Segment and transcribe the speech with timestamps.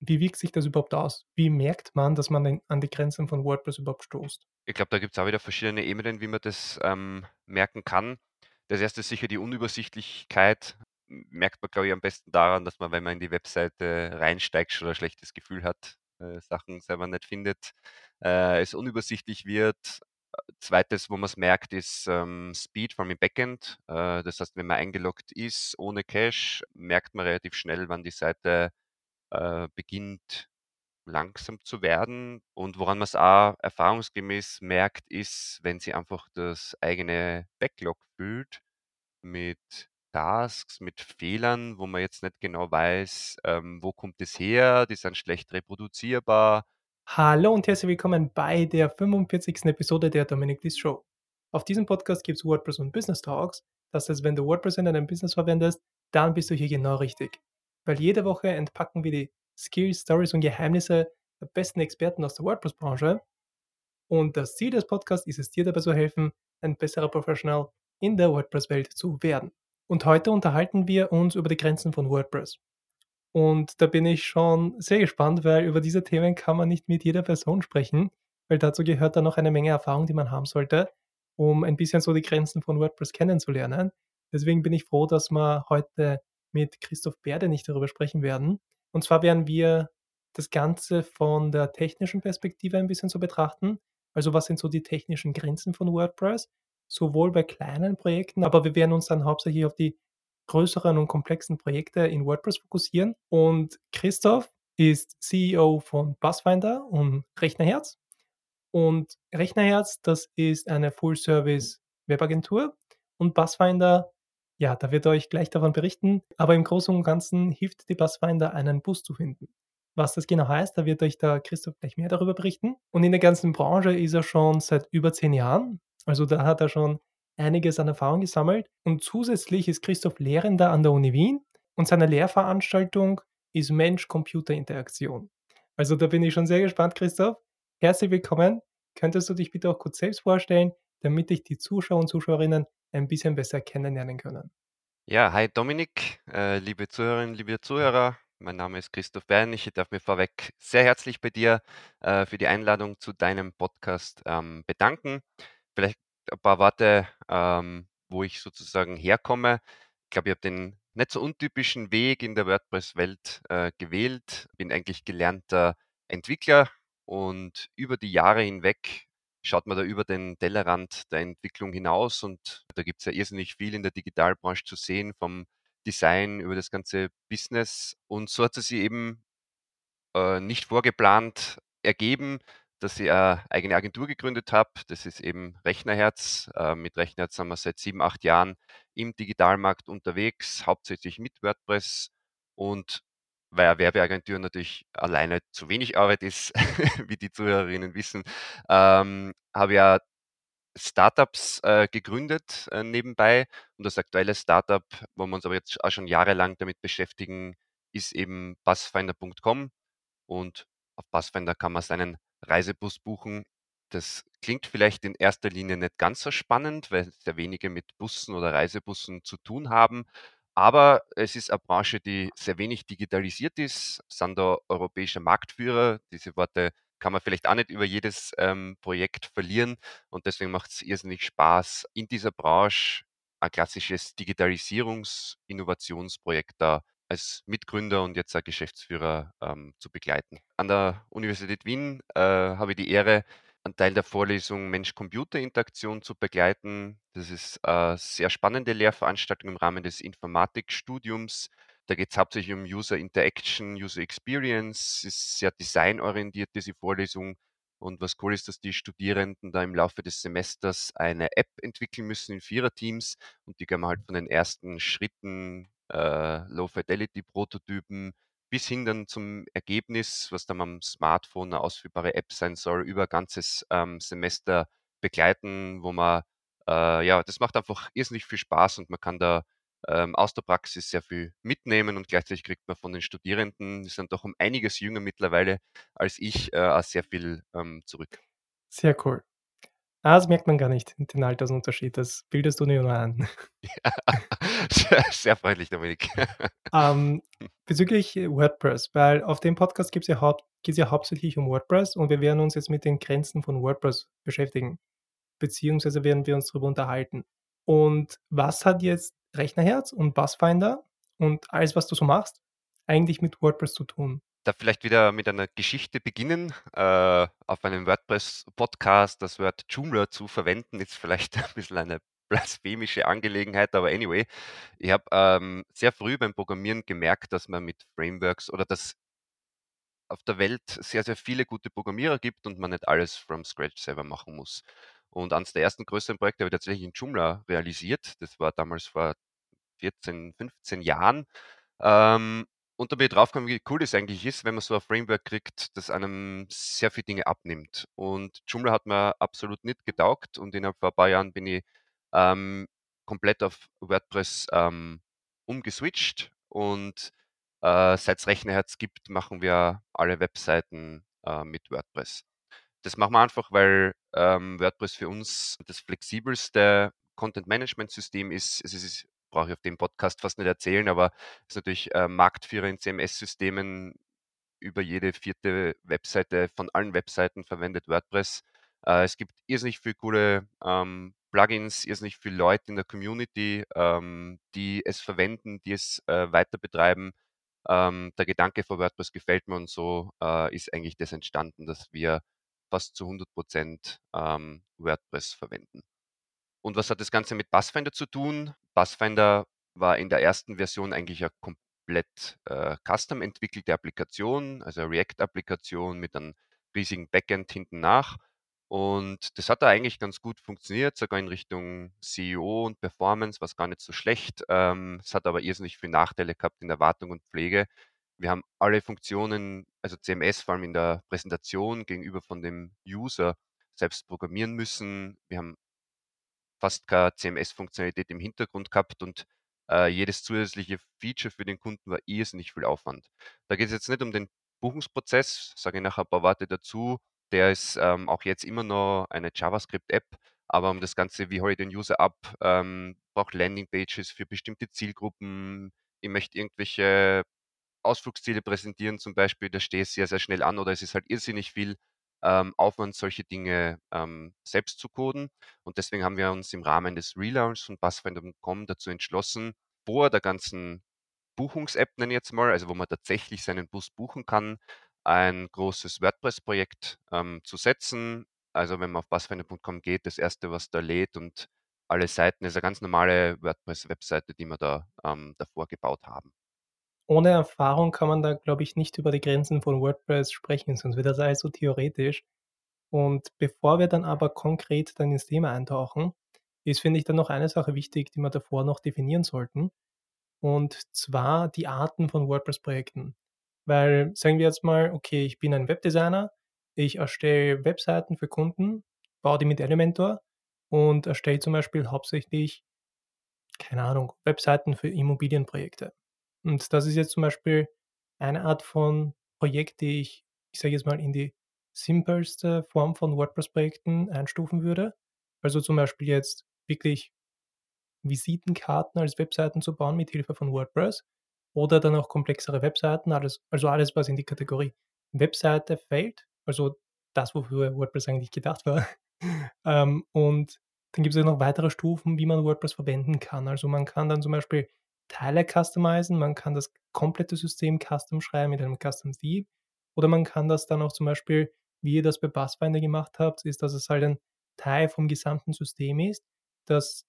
[0.00, 1.26] wie wirkt sich das überhaupt aus?
[1.36, 4.46] Wie merkt man, dass man an die Grenzen von WordPress überhaupt stoßt?
[4.64, 8.18] Ich glaube, da gibt's auch wieder verschiedene Ebenen, wie man das, ähm, merken kann.
[8.68, 10.78] Das erste ist sicher die Unübersichtlichkeit.
[11.08, 14.72] Merkt man, glaube ich, am besten daran, dass man, wenn man in die Webseite reinsteigt,
[14.72, 17.72] schon ein schlechtes Gefühl hat, äh, Sachen selber nicht findet,
[18.22, 20.00] äh, es unübersichtlich wird.
[20.60, 23.78] Zweites, wo man's merkt, ist, ähm, Speed vom Backend.
[23.88, 28.10] Äh, das heißt, wenn man eingeloggt ist ohne Cache, merkt man relativ schnell, wann die
[28.12, 28.70] Seite,
[29.30, 30.48] äh, beginnt
[31.06, 32.42] langsam zu werden.
[32.54, 38.60] Und woran man's auch erfahrungsgemäß merkt, ist, wenn sie einfach das eigene Backlog füllt
[39.22, 39.58] mit
[40.12, 44.86] Tasks, mit Fehlern, wo man jetzt nicht genau weiß, ähm, wo kommt es her?
[44.86, 46.64] Die sind schlecht reproduzierbar.
[47.06, 49.64] Hallo und herzlich willkommen bei der 45.
[49.66, 51.04] Episode der Dominik Diss Show.
[51.52, 53.64] Auf diesem Podcast gibt's WordPress und Business Talks.
[53.92, 55.80] Das heißt, wenn du WordPress in deinem Business verwendest,
[56.12, 57.40] dann bist du hier genau richtig.
[57.84, 62.44] Weil jede Woche entpacken wir die Skills, Stories und Geheimnisse der besten Experten aus der
[62.44, 63.20] WordPress-Branche.
[64.08, 67.70] Und das Ziel des Podcasts ist es, dir dabei zu helfen, ein besserer Professional
[68.00, 69.52] in der WordPress-Welt zu werden.
[69.86, 72.58] Und heute unterhalten wir uns über die Grenzen von WordPress.
[73.32, 77.04] Und da bin ich schon sehr gespannt, weil über diese Themen kann man nicht mit
[77.04, 78.10] jeder Person sprechen,
[78.48, 80.90] weil dazu gehört dann noch eine Menge Erfahrung, die man haben sollte,
[81.36, 83.92] um ein bisschen so die Grenzen von WordPress kennenzulernen.
[84.32, 86.20] Deswegen bin ich froh, dass wir heute
[86.52, 88.60] mit Christoph Berde nicht darüber sprechen werden.
[88.92, 89.90] Und zwar werden wir
[90.34, 93.80] das Ganze von der technischen Perspektive ein bisschen so betrachten.
[94.14, 96.48] Also was sind so die technischen Grenzen von WordPress?
[96.88, 99.96] Sowohl bei kleinen Projekten, aber wir werden uns dann hauptsächlich auf die
[100.48, 103.14] größeren und komplexen Projekte in WordPress fokussieren.
[103.28, 107.98] Und Christoph ist CEO von Bassfinder und Rechnerherz.
[108.72, 112.76] Und Rechnerherz, das ist eine Full-Service-Webagentur.
[113.18, 114.10] Und Bassfinder,
[114.60, 116.22] ja, da wird euch gleich davon berichten.
[116.36, 119.48] Aber im Großen und Ganzen hilft die Bassfinder, einen Bus zu finden.
[119.96, 122.76] Was das genau heißt, da wird euch der Christoph gleich mehr darüber berichten.
[122.90, 125.80] Und in der ganzen Branche ist er schon seit über zehn Jahren.
[126.04, 127.00] Also da hat er schon
[127.38, 128.66] einiges an Erfahrung gesammelt.
[128.84, 131.40] Und zusätzlich ist Christoph Lehrender an der Uni Wien
[131.74, 133.22] und seine Lehrveranstaltung
[133.54, 135.30] ist Mensch-Computer-Interaktion.
[135.76, 137.38] Also da bin ich schon sehr gespannt, Christoph.
[137.80, 138.60] Herzlich willkommen.
[138.94, 143.08] Könntest du dich bitte auch kurz selbst vorstellen, damit dich die Zuschauer und Zuschauerinnen ein
[143.08, 144.50] bisschen besser kennenlernen können?
[145.06, 148.16] Ja, hi Dominik, äh, liebe Zuhörerinnen, liebe Zuhörer.
[148.38, 149.52] Mein Name ist Christoph Bern.
[149.52, 151.62] Ich darf mich vorweg sehr herzlich bei dir
[152.00, 155.20] äh, für die Einladung zu deinem Podcast ähm, bedanken.
[155.74, 155.98] Vielleicht
[156.30, 159.60] ein paar Worte, ähm, wo ich sozusagen herkomme.
[160.04, 164.48] Ich glaube, ich habe den nicht so untypischen Weg in der WordPress-Welt äh, gewählt.
[164.56, 165.76] Bin eigentlich gelernter
[166.08, 166.70] Entwickler
[167.04, 169.08] und über die Jahre hinweg
[169.42, 173.56] schaut man da über den Tellerrand der Entwicklung hinaus und da gibt es ja irrsinnig
[173.56, 175.46] viel in der Digitalbranche zu sehen, vom
[175.86, 177.96] Design über das ganze Business.
[178.08, 179.22] Und so hat es sich eben
[180.14, 182.38] äh, nicht vorgeplant ergeben,
[182.80, 184.70] dass ich eine eigene Agentur gegründet habe.
[184.88, 186.50] Das ist eben Rechnerherz.
[186.54, 188.56] Äh, mit Rechnerherz sind wir seit sieben, acht Jahren
[188.94, 192.10] im Digitalmarkt unterwegs, hauptsächlich mit WordPress.
[192.54, 193.02] Und
[193.50, 196.52] weil Werbeagentur natürlich alleine zu wenig Arbeit ist,
[197.08, 198.22] wie die Zuhörerinnen wissen,
[198.68, 199.98] ähm, habe ja
[200.76, 203.46] Startups äh, gegründet äh, nebenbei.
[203.76, 204.84] Und das aktuelle Startup,
[205.16, 207.56] wo wir uns aber jetzt auch schon jahrelang damit beschäftigen,
[207.92, 209.70] ist eben Busfinder.com.
[210.26, 213.44] Und auf Busfinder kann man seinen Reisebus buchen.
[213.90, 218.34] Das klingt vielleicht in erster Linie nicht ganz so spannend, weil sehr wenige mit Bussen
[218.34, 220.04] oder Reisebussen zu tun haben.
[220.54, 226.00] Aber es ist eine Branche, die sehr wenig digitalisiert ist, sind da europäischer Marktführer.
[226.12, 229.76] Diese Worte kann man vielleicht auch nicht über jedes ähm, Projekt verlieren.
[230.10, 233.04] Und deswegen macht es irrsinnig Spaß, in dieser Branche
[233.40, 240.40] ein klassisches Digitalisierungs-Innovationsprojekt da als Mitgründer und jetzt auch Geschäftsführer ähm, zu begleiten.
[240.56, 243.24] An der Universität Wien äh, habe ich die Ehre,
[243.64, 246.98] einen Teil der Vorlesung Mensch-Computer-Interaktion zu begleiten.
[247.12, 251.50] Das ist eine sehr spannende Lehrveranstaltung im Rahmen des Informatikstudiums.
[251.86, 257.36] Da geht es hauptsächlich um User Interaction, User Experience, ist sehr designorientiert, diese Vorlesung.
[257.78, 262.06] Und was cool ist, dass die Studierenden da im Laufe des Semesters eine App entwickeln
[262.06, 263.16] müssen in Viererteams
[263.46, 268.12] und die können wir halt von den ersten Schritten, äh, Low-Fidelity-Prototypen
[268.50, 273.02] bis hin dann zum Ergebnis, was dann am Smartphone eine ausführbare App sein soll, über
[273.04, 274.68] ein ganzes ähm, Semester
[275.00, 276.22] begleiten, wo man,
[276.68, 279.44] äh, ja, das macht einfach irrsinnig viel Spaß und man kann da
[279.88, 283.88] ähm, aus der Praxis sehr viel mitnehmen und gleichzeitig kriegt man von den Studierenden, die
[283.88, 285.58] sind doch um einiges jünger mittlerweile
[285.94, 288.20] als ich, äh, auch sehr viel ähm, zurück.
[288.68, 289.22] Sehr cool.
[290.02, 291.98] Ah, das merkt man gar nicht, den Altersunterschied.
[291.98, 293.28] Das bildest du nur ein.
[293.62, 293.92] Ja,
[294.72, 296.08] sehr, sehr freundlich, Dominik.
[296.72, 297.20] Ähm,
[297.66, 302.20] bezüglich WordPress, weil auf dem Podcast ja haupt geht's ja hauptsächlich um WordPress und wir
[302.20, 304.78] werden uns jetzt mit den Grenzen von WordPress beschäftigen,
[305.40, 307.24] beziehungsweise werden wir uns darüber unterhalten.
[307.64, 310.84] Und was hat jetzt Rechnerherz und Bassfinder
[311.18, 312.40] und alles, was du so machst,
[312.86, 314.22] eigentlich mit WordPress zu tun?
[314.44, 316.52] Da vielleicht wieder mit einer Geschichte beginnen.
[316.72, 322.00] Äh, auf einem WordPress-Podcast das Wort Joomla zu verwenden, ist vielleicht ein bisschen eine
[322.30, 324.24] blasphemische Angelegenheit, aber anyway,
[324.78, 328.94] ich habe ähm, sehr früh beim Programmieren gemerkt, dass man mit Frameworks oder dass
[330.08, 333.82] auf der Welt sehr, sehr viele gute Programmierer gibt und man nicht alles from scratch
[333.82, 334.62] selber machen muss.
[335.10, 338.14] Und eines der ersten größeren Projekte habe ich tatsächlich in Joomla realisiert.
[338.20, 339.14] Das war damals vor
[339.80, 341.26] 14, 15 Jahren.
[341.80, 342.46] Ähm,
[342.80, 345.26] und da bin ich draufgekommen, wie cool das eigentlich ist, wenn man so ein Framework
[345.26, 347.86] kriegt, das einem sehr viele Dinge abnimmt.
[347.94, 351.62] Und Joomla hat mir absolut nicht getaugt und innerhalb von ein paar Jahren bin ich
[352.14, 352.66] ähm,
[353.04, 355.02] komplett auf WordPress ähm,
[355.44, 357.12] umgeswitcht und
[357.60, 362.22] äh, seit es Rechnerherz gibt, machen wir alle Webseiten äh, mit WordPress.
[362.82, 368.64] Das machen wir einfach, weil ähm, WordPress für uns das flexibelste Content-Management-System ist.
[368.64, 371.12] Es ist brauche ich auf dem Podcast fast nicht erzählen, aber
[371.48, 373.94] ist natürlich äh, Marktführer in CMS-Systemen.
[374.60, 378.42] Über jede vierte Webseite von allen Webseiten verwendet WordPress.
[378.86, 384.40] Äh, es gibt irrsinnig viele coole ähm, Plugins, irrsinnig viele Leute in der Community, ähm,
[384.54, 387.12] die es verwenden, die es äh, weiter betreiben.
[387.68, 391.88] Ähm, der Gedanke von WordPress gefällt mir und so äh, ist eigentlich das entstanden, dass
[391.92, 392.22] wir
[392.70, 395.82] fast zu 100 Prozent ähm, WordPress verwenden.
[396.62, 398.54] Und was hat das Ganze mit Pathfinder zu tun?
[398.74, 405.98] Pathfinder war in der ersten Version eigentlich eine komplett äh, custom entwickelte Applikation, also React-Applikation
[405.98, 406.34] mit einem
[406.74, 408.16] riesigen Backend hinten nach.
[408.68, 413.56] Und das hat da eigentlich ganz gut funktioniert, sogar in Richtung CEO und Performance, was
[413.56, 414.44] gar nicht so schlecht.
[414.48, 417.66] Ähm, es hat aber irrsinnig viele Nachteile gehabt in der Wartung und Pflege.
[418.16, 423.36] Wir haben alle Funktionen, also CMS vor allem in der Präsentation gegenüber von dem User
[423.74, 425.18] selbst programmieren müssen.
[425.28, 425.56] Wir haben
[426.60, 429.24] fast keine CMS-Funktionalität im Hintergrund gehabt und
[429.70, 433.06] äh, jedes zusätzliche Feature für den Kunden war irrsinnig viel Aufwand.
[433.48, 434.28] Da geht es jetzt nicht um den
[434.60, 436.98] Buchungsprozess, sage ich nachher ein paar Worte dazu.
[437.32, 440.04] Der ist ähm, auch jetzt immer noch eine JavaScript-App,
[440.48, 444.68] aber um das Ganze, wie hole ich den User ab, ähm, brauche Landingpages für bestimmte
[444.70, 445.72] Zielgruppen.
[446.00, 447.22] Ich möchte irgendwelche
[447.82, 451.06] Ausflugsziele präsentieren zum Beispiel, da stehe ich sehr, sehr schnell an oder es ist halt
[451.08, 451.76] irrsinnig viel
[452.22, 455.30] ähm, Aufwand, solche Dinge ähm, selbst zu coden.
[455.64, 459.54] Und deswegen haben wir uns im Rahmen des Relaunchs von Passfinder.com dazu entschlossen,
[459.86, 460.82] vor der ganzen
[461.36, 464.58] Buchungs-App, nenne ich jetzt mal, also wo man tatsächlich seinen Bus buchen kann,
[465.04, 468.26] ein großes WordPress-Projekt ähm, zu setzen.
[468.52, 471.48] Also wenn man auf passfinder.com geht, das erste, was da lädt und
[471.88, 476.32] alle Seiten ist eine ganz normale WordPress-Webseite, die wir da ähm, davor gebaut haben
[477.10, 480.96] ohne Erfahrung kann man da, glaube ich, nicht über die Grenzen von WordPress sprechen, sonst
[480.96, 482.24] wird das alles so theoretisch.
[482.90, 486.12] Und bevor wir dann aber konkret dann ins Thema eintauchen,
[486.64, 489.72] ist, finde ich, dann noch eine Sache wichtig, die wir davor noch definieren sollten.
[490.40, 493.16] Und zwar die Arten von WordPress-Projekten.
[493.66, 496.32] Weil sagen wir jetzt mal, okay, ich bin ein Webdesigner,
[496.76, 498.84] ich erstelle Webseiten für Kunden,
[499.22, 500.20] baue die mit Elementor
[500.70, 502.62] und erstelle zum Beispiel hauptsächlich,
[503.58, 505.92] keine Ahnung, Webseiten für Immobilienprojekte.
[506.44, 507.68] Und das ist jetzt zum Beispiel
[508.18, 511.34] eine Art von Projekt, die ich, ich sage jetzt mal, in die
[511.72, 514.94] simpelste Form von WordPress-Projekten einstufen würde.
[515.42, 517.12] Also zum Beispiel jetzt wirklich
[518.02, 521.04] Visitenkarten als Webseiten zu bauen mit Hilfe von WordPress
[521.54, 524.74] oder dann auch komplexere Webseiten, alles, also alles, was in die Kategorie
[525.12, 526.78] Webseite fällt, also
[527.14, 528.86] das, wofür WordPress eigentlich gedacht war.
[529.64, 530.60] ähm, und
[530.92, 533.48] dann gibt es ja noch weitere Stufen, wie man WordPress verwenden kann.
[533.48, 534.68] Also man kann dann zum Beispiel
[535.10, 539.46] Teile customizen, man kann das komplette System custom schreiben mit einem Custom Theme
[539.94, 541.52] oder man kann das dann auch zum Beispiel,
[541.82, 544.18] wie ihr das bei Bassfinder gemacht habt, ist, dass es halt ein
[544.56, 546.24] Teil vom gesamten System ist,
[546.66, 547.06] das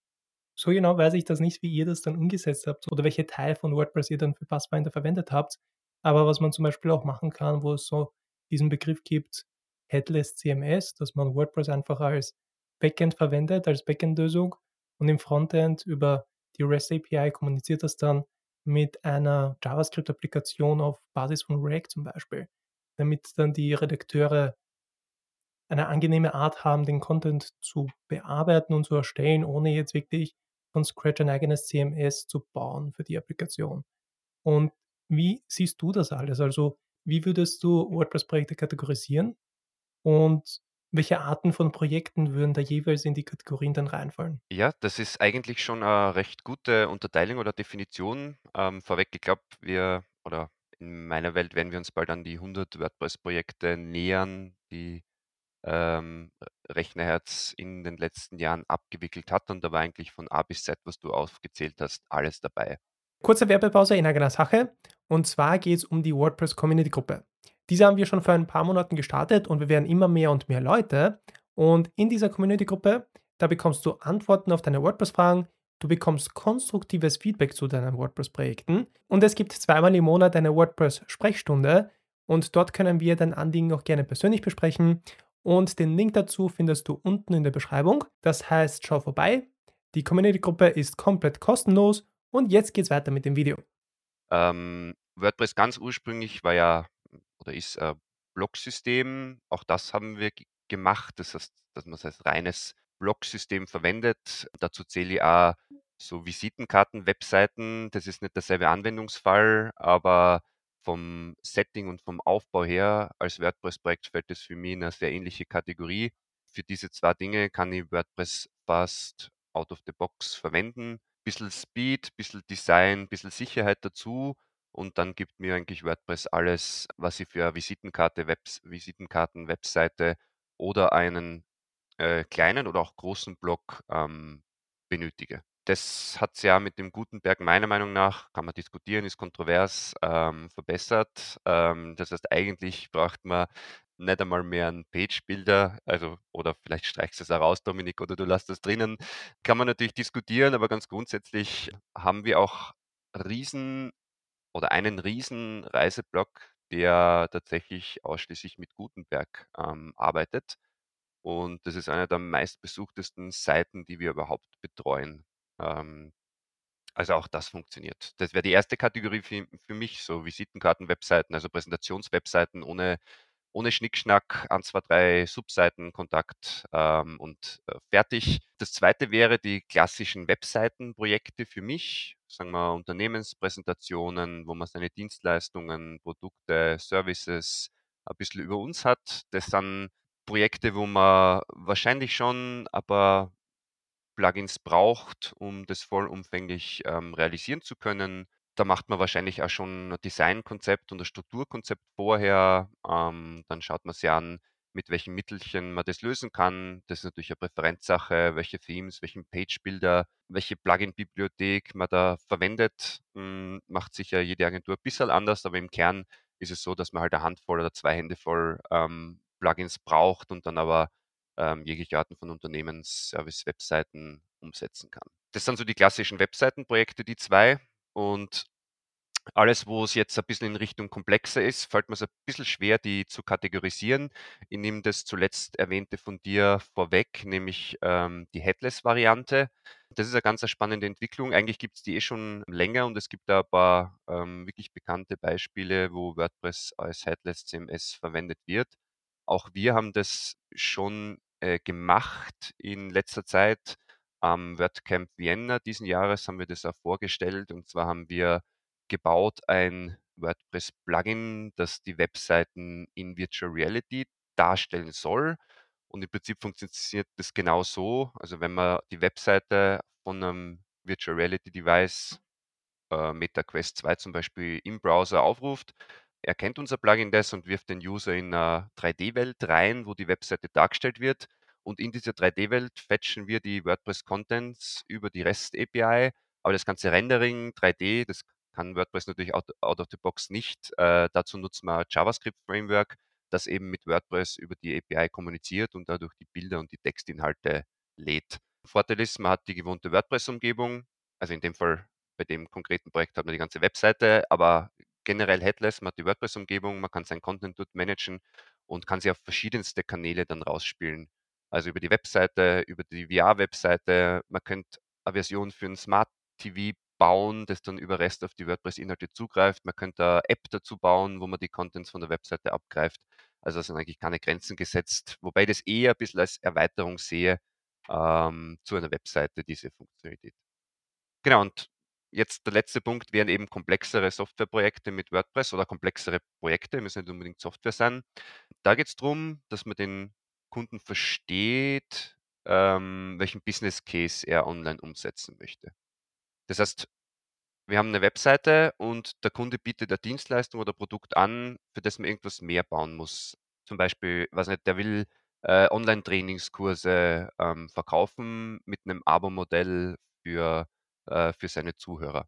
[0.56, 3.56] so genau weiß ich das nicht, wie ihr das dann umgesetzt habt oder welche Teil
[3.56, 5.58] von WordPress ihr dann für Bassfinder verwendet habt.
[6.04, 8.14] Aber was man zum Beispiel auch machen kann, wo es so
[8.52, 9.46] diesen Begriff gibt,
[9.88, 12.36] Headless CMS, dass man WordPress einfach als
[12.80, 14.56] Backend verwendet, als Backend-Lösung
[15.00, 16.28] und im Frontend über
[16.58, 18.24] die REST API kommuniziert das dann
[18.66, 22.48] mit einer JavaScript-Applikation auf Basis von React zum Beispiel,
[22.98, 24.56] damit dann die Redakteure
[25.70, 30.36] eine angenehme Art haben, den Content zu bearbeiten und zu erstellen, ohne jetzt wirklich
[30.74, 33.84] von Scratch ein eigenes CMS zu bauen für die Applikation.
[34.44, 34.74] Und
[35.10, 36.40] wie siehst du das alles?
[36.40, 39.38] Also, wie würdest du WordPress-Projekte kategorisieren?
[40.04, 40.62] Und
[40.94, 44.42] Welche Arten von Projekten würden da jeweils in die Kategorien dann reinfallen?
[44.54, 48.38] Ja, das ist eigentlich schon 'ne recht gute Unterteilung oder Definition.
[48.54, 52.38] Ähm, vorweg, ich glaube, wir oder in meiner Welt werden wir uns bald an die
[52.38, 55.04] 100 WordPress-Projekte nähern, die,
[55.66, 56.32] ähm,
[56.70, 60.80] Rechnerherz in den letzten Jahren abgewickelt hat und da war eigentlich von A bis Z,
[60.86, 62.80] was du aufgezählt hast, alles dabei.
[63.24, 64.76] Kurze Werbepause in eigener Sache.
[65.08, 67.26] Und zwar geht es um die WordPress Community Gruppe.
[67.70, 70.50] Diese haben wir schon vor ein paar Monaten gestartet und wir werden immer mehr und
[70.50, 71.22] mehr Leute.
[71.56, 75.48] Und in dieser Community Gruppe, da bekommst du Antworten auf deine WordPress-Fragen,
[75.80, 81.90] du bekommst konstruktives Feedback zu deinen WordPress-Projekten und es gibt zweimal im Monat eine WordPress-Sprechstunde
[82.28, 85.02] und dort können wir dein Anliegen auch gerne persönlich besprechen.
[85.44, 88.04] Und den Link dazu findest du unten in der Beschreibung.
[88.22, 89.48] Das heißt, schau vorbei.
[89.96, 93.58] Die Community-Gruppe ist komplett kostenlos und jetzt geht's weiter mit dem Video.
[94.32, 96.86] Ähm, WordPress ganz ursprünglich war ja
[97.42, 98.00] oder ist ein
[98.36, 99.42] Blogsystem.
[99.50, 100.32] Auch das haben wir
[100.70, 101.16] gemacht.
[101.18, 104.48] Das heißt, dass man es als reines Blogsystem verwendet.
[104.60, 105.54] Dazu zähle ich auch
[105.98, 107.90] so Visitenkarten, Webseiten.
[107.92, 110.42] Das ist nicht derselbe Anwendungsfall, aber
[110.84, 115.12] vom Setting und vom Aufbau her als WordPress-Projekt fällt das für mich in eine sehr
[115.12, 116.12] ähnliche Kategorie.
[116.48, 121.00] Für diese 2 Dinge kann ich WordPress fast out of the box verwenden.
[121.24, 124.36] Bisschen Speed, bisschen Design, bisschen Sicherheit dazu
[124.72, 130.18] und dann gibt mir eigentlich WordPress alles, was ich für Visitenkarte, Webs Visitenkarten-Webseite
[130.58, 131.44] oder einen,
[131.98, 134.44] äh, kleinen oder auch großen Blog, ähm,
[134.90, 135.44] benötige.
[135.66, 140.50] Das hat's ja mit dem Gutenberg meiner Meinung nach kann man diskutieren, ist kontrovers, ähm,
[140.52, 141.40] verbessert.
[141.46, 143.48] Ähm, das heißt, eigentlich braucht man
[143.98, 148.16] nicht einmal mehr 'n Page-Builder, also oder vielleicht streichst du es auch raus, Dominik, oder
[148.16, 148.98] du lässt das drinnen.
[149.44, 152.74] Kann man natürlich diskutieren, aber ganz grundsätzlich haben wir auch
[153.16, 153.92] riesen
[154.54, 156.30] oder einen riesen Reiseblog,
[156.72, 160.58] der tatsächlich ausschließlich mit Gutenberg, ähm, arbeitet.
[161.24, 165.26] Und das ist eine der meistbesuchtesten Seiten, die wir überhaupt betreuen.
[165.62, 166.14] Ähm,
[166.94, 168.14] also auch das funktioniert.
[168.20, 172.98] Das wäre die erste Kategorie für für mich, so Visitenkarten-Webseiten, also Präsentationswebseiten ohne
[173.54, 178.40] ohne Schnickschnack, 1, 2, 3 Subseiten, Kontakt, ähm, und, äh, fertig.
[178.58, 186.00] Das Zweite wäre die klassischen Webseitenprojekte für mich, sagen wir Unternehmenspräsentationen, wo man seine Dienstleistungen,
[186.02, 187.70] Produkte, Services
[188.06, 189.24] ein bisschen über uns hat.
[189.32, 189.90] Das sind
[190.26, 193.34] Projekte, wo man wahrscheinlich schon paar
[194.16, 198.28] Plugins braucht, um das vollumfänglich, ähm, realisieren zu können.
[198.62, 202.70] Da macht man wahrscheinlich auch schon 'n Designkonzept und 'n Strukturkonzept vorher.
[202.88, 204.38] Ähm, dann schaut man sich an,
[204.74, 206.84] mit welchen Mittelchen man das lösen kann.
[206.86, 213.00] Das ist natürlich eine Präferenzsache, welche Themes, welchen Page-Builder, welche Plugin-Bibliothek man da verwendet.
[213.16, 216.04] Hm, macht sicher jede Agentur ein bisschen anders, aber im Kern
[216.38, 220.32] ist es so, dass man halt eine Handvoll oder 2 Hände voll, ähm, Plugins braucht
[220.32, 220.90] und dann aber,
[221.36, 225.08] ähm, jegliche Arten von Unternehmensservice-Webseiten umsetzen kann.
[225.32, 227.60] Das sind so die klassischen Webseitenprojekte, die 2.
[227.94, 228.46] Und
[229.36, 232.78] alles, wo es jetzt ein bisschen in Richtung komplexer ist, fällt mir's ein bisschen schwer,
[232.80, 234.10] die zu kategorisieren.
[234.50, 239.50] Ich nehme das zuletzt Erwähnte von dir vorweg, nämlich, ähm, die Headless-Variante.
[239.90, 241.34] Das ist eine ganz spannende Entwicklung.
[241.34, 245.18] Eigentlich gibt's die eh schon länger und es gibt da ein paar, ähm, wirklich bekannte
[245.18, 248.68] Beispiele, wo WordPress als Headless CMS verwendet wird.
[249.26, 253.76] Auch wir haben das schon, äh, gemacht in letzter Zeit.
[254.22, 258.42] Am WordCamp Vienna diesen Jahres haben wir das auch vorgestellt und zwar haben wir
[258.92, 264.06] gebaut ein WordPress-Plugin, das die Webseiten in Virtual Reality
[264.38, 265.38] darstellen soll.
[265.90, 268.12] Und im Prinzip funktioniert das genau so.
[268.20, 272.20] Also, wenn man die Webseite von einem Virtual Reality Device,
[272.92, 275.74] äh, Meta Quest 2 zum Beispiel im Browser aufruft,
[276.22, 280.50] erkennt unser Plugin das und wirft den User in 'ne 3D-Welt rein, wo die Webseite
[280.54, 281.28] dargestellt wird.
[281.64, 286.12] Und in dieser 3D-Welt fetchen wir die WordPress-Contents über die REST-API,
[286.44, 288.22] aber das ganze Rendering 3D, das
[288.54, 290.72] kann WordPress natürlich out out of the box nicht.
[290.78, 292.98] Äh, dazu nutzen wir JavaScript-Framework,
[293.32, 297.66] das eben mit WordPress über die API kommuniziert und dadurch die Bilder und die Textinhalte
[297.98, 298.38] lädt.
[298.66, 300.84] Vorteil ist, man hat die gewohnte WordPress-Umgebung,
[301.20, 304.72] also in dem Fall bei dem konkreten Projekt hat man die ganze Webseite, aber
[305.04, 308.20] generell headless, man hat die WordPress-Umgebung, man kann seinen Content dort managen
[308.68, 311.10] und kann sie auf verschiedenste Kanäle dann rausspielen.
[311.52, 314.22] Also über die Webseite, über die VR-Webseite.
[314.30, 318.46] Man könnte eine Version für 'n Smart TV bauen, das dann über REST auf die
[318.48, 319.66] WordPress-Inhalte zugreift.
[319.66, 323.02] Man könnte eine App dazu bauen, wo man die Contents von der Webseite abgreift.
[323.42, 327.00] Also, es sind eigentlich keine Grenzen gesetzt, wobei ich das eher ein bisschen als Erweiterung
[327.00, 327.40] sehe,
[327.90, 330.36] ähm, zu einer Webseite, diese Funktionalität.
[331.24, 331.68] Genau, und
[332.12, 337.10] jetzt der letzte Punkt wären eben komplexere Softwareprojekte mit WordPress oder komplexere Projekte, müssen nicht
[337.12, 338.04] unbedingt Software sein.
[338.64, 340.14] Da geht's drum, dass man den
[340.50, 345.72] Kunden versteht, ähm, welchen Business Case er online umsetzen möchte.
[346.52, 346.90] Das heißt,
[347.66, 351.98] wir haben eine Webseite und der Kunde bietet eine Dienstleistung oder Produkt an, für das
[351.98, 353.38] man irgendwas mehr bauen muss.
[353.66, 355.06] Zum Beispiel, weiß nicht, der will
[355.44, 360.68] äh, Online-Trainingskurse ähm, verkaufen mit einem Abo-Modell für,
[361.06, 362.28] äh, für seine Zuhörer.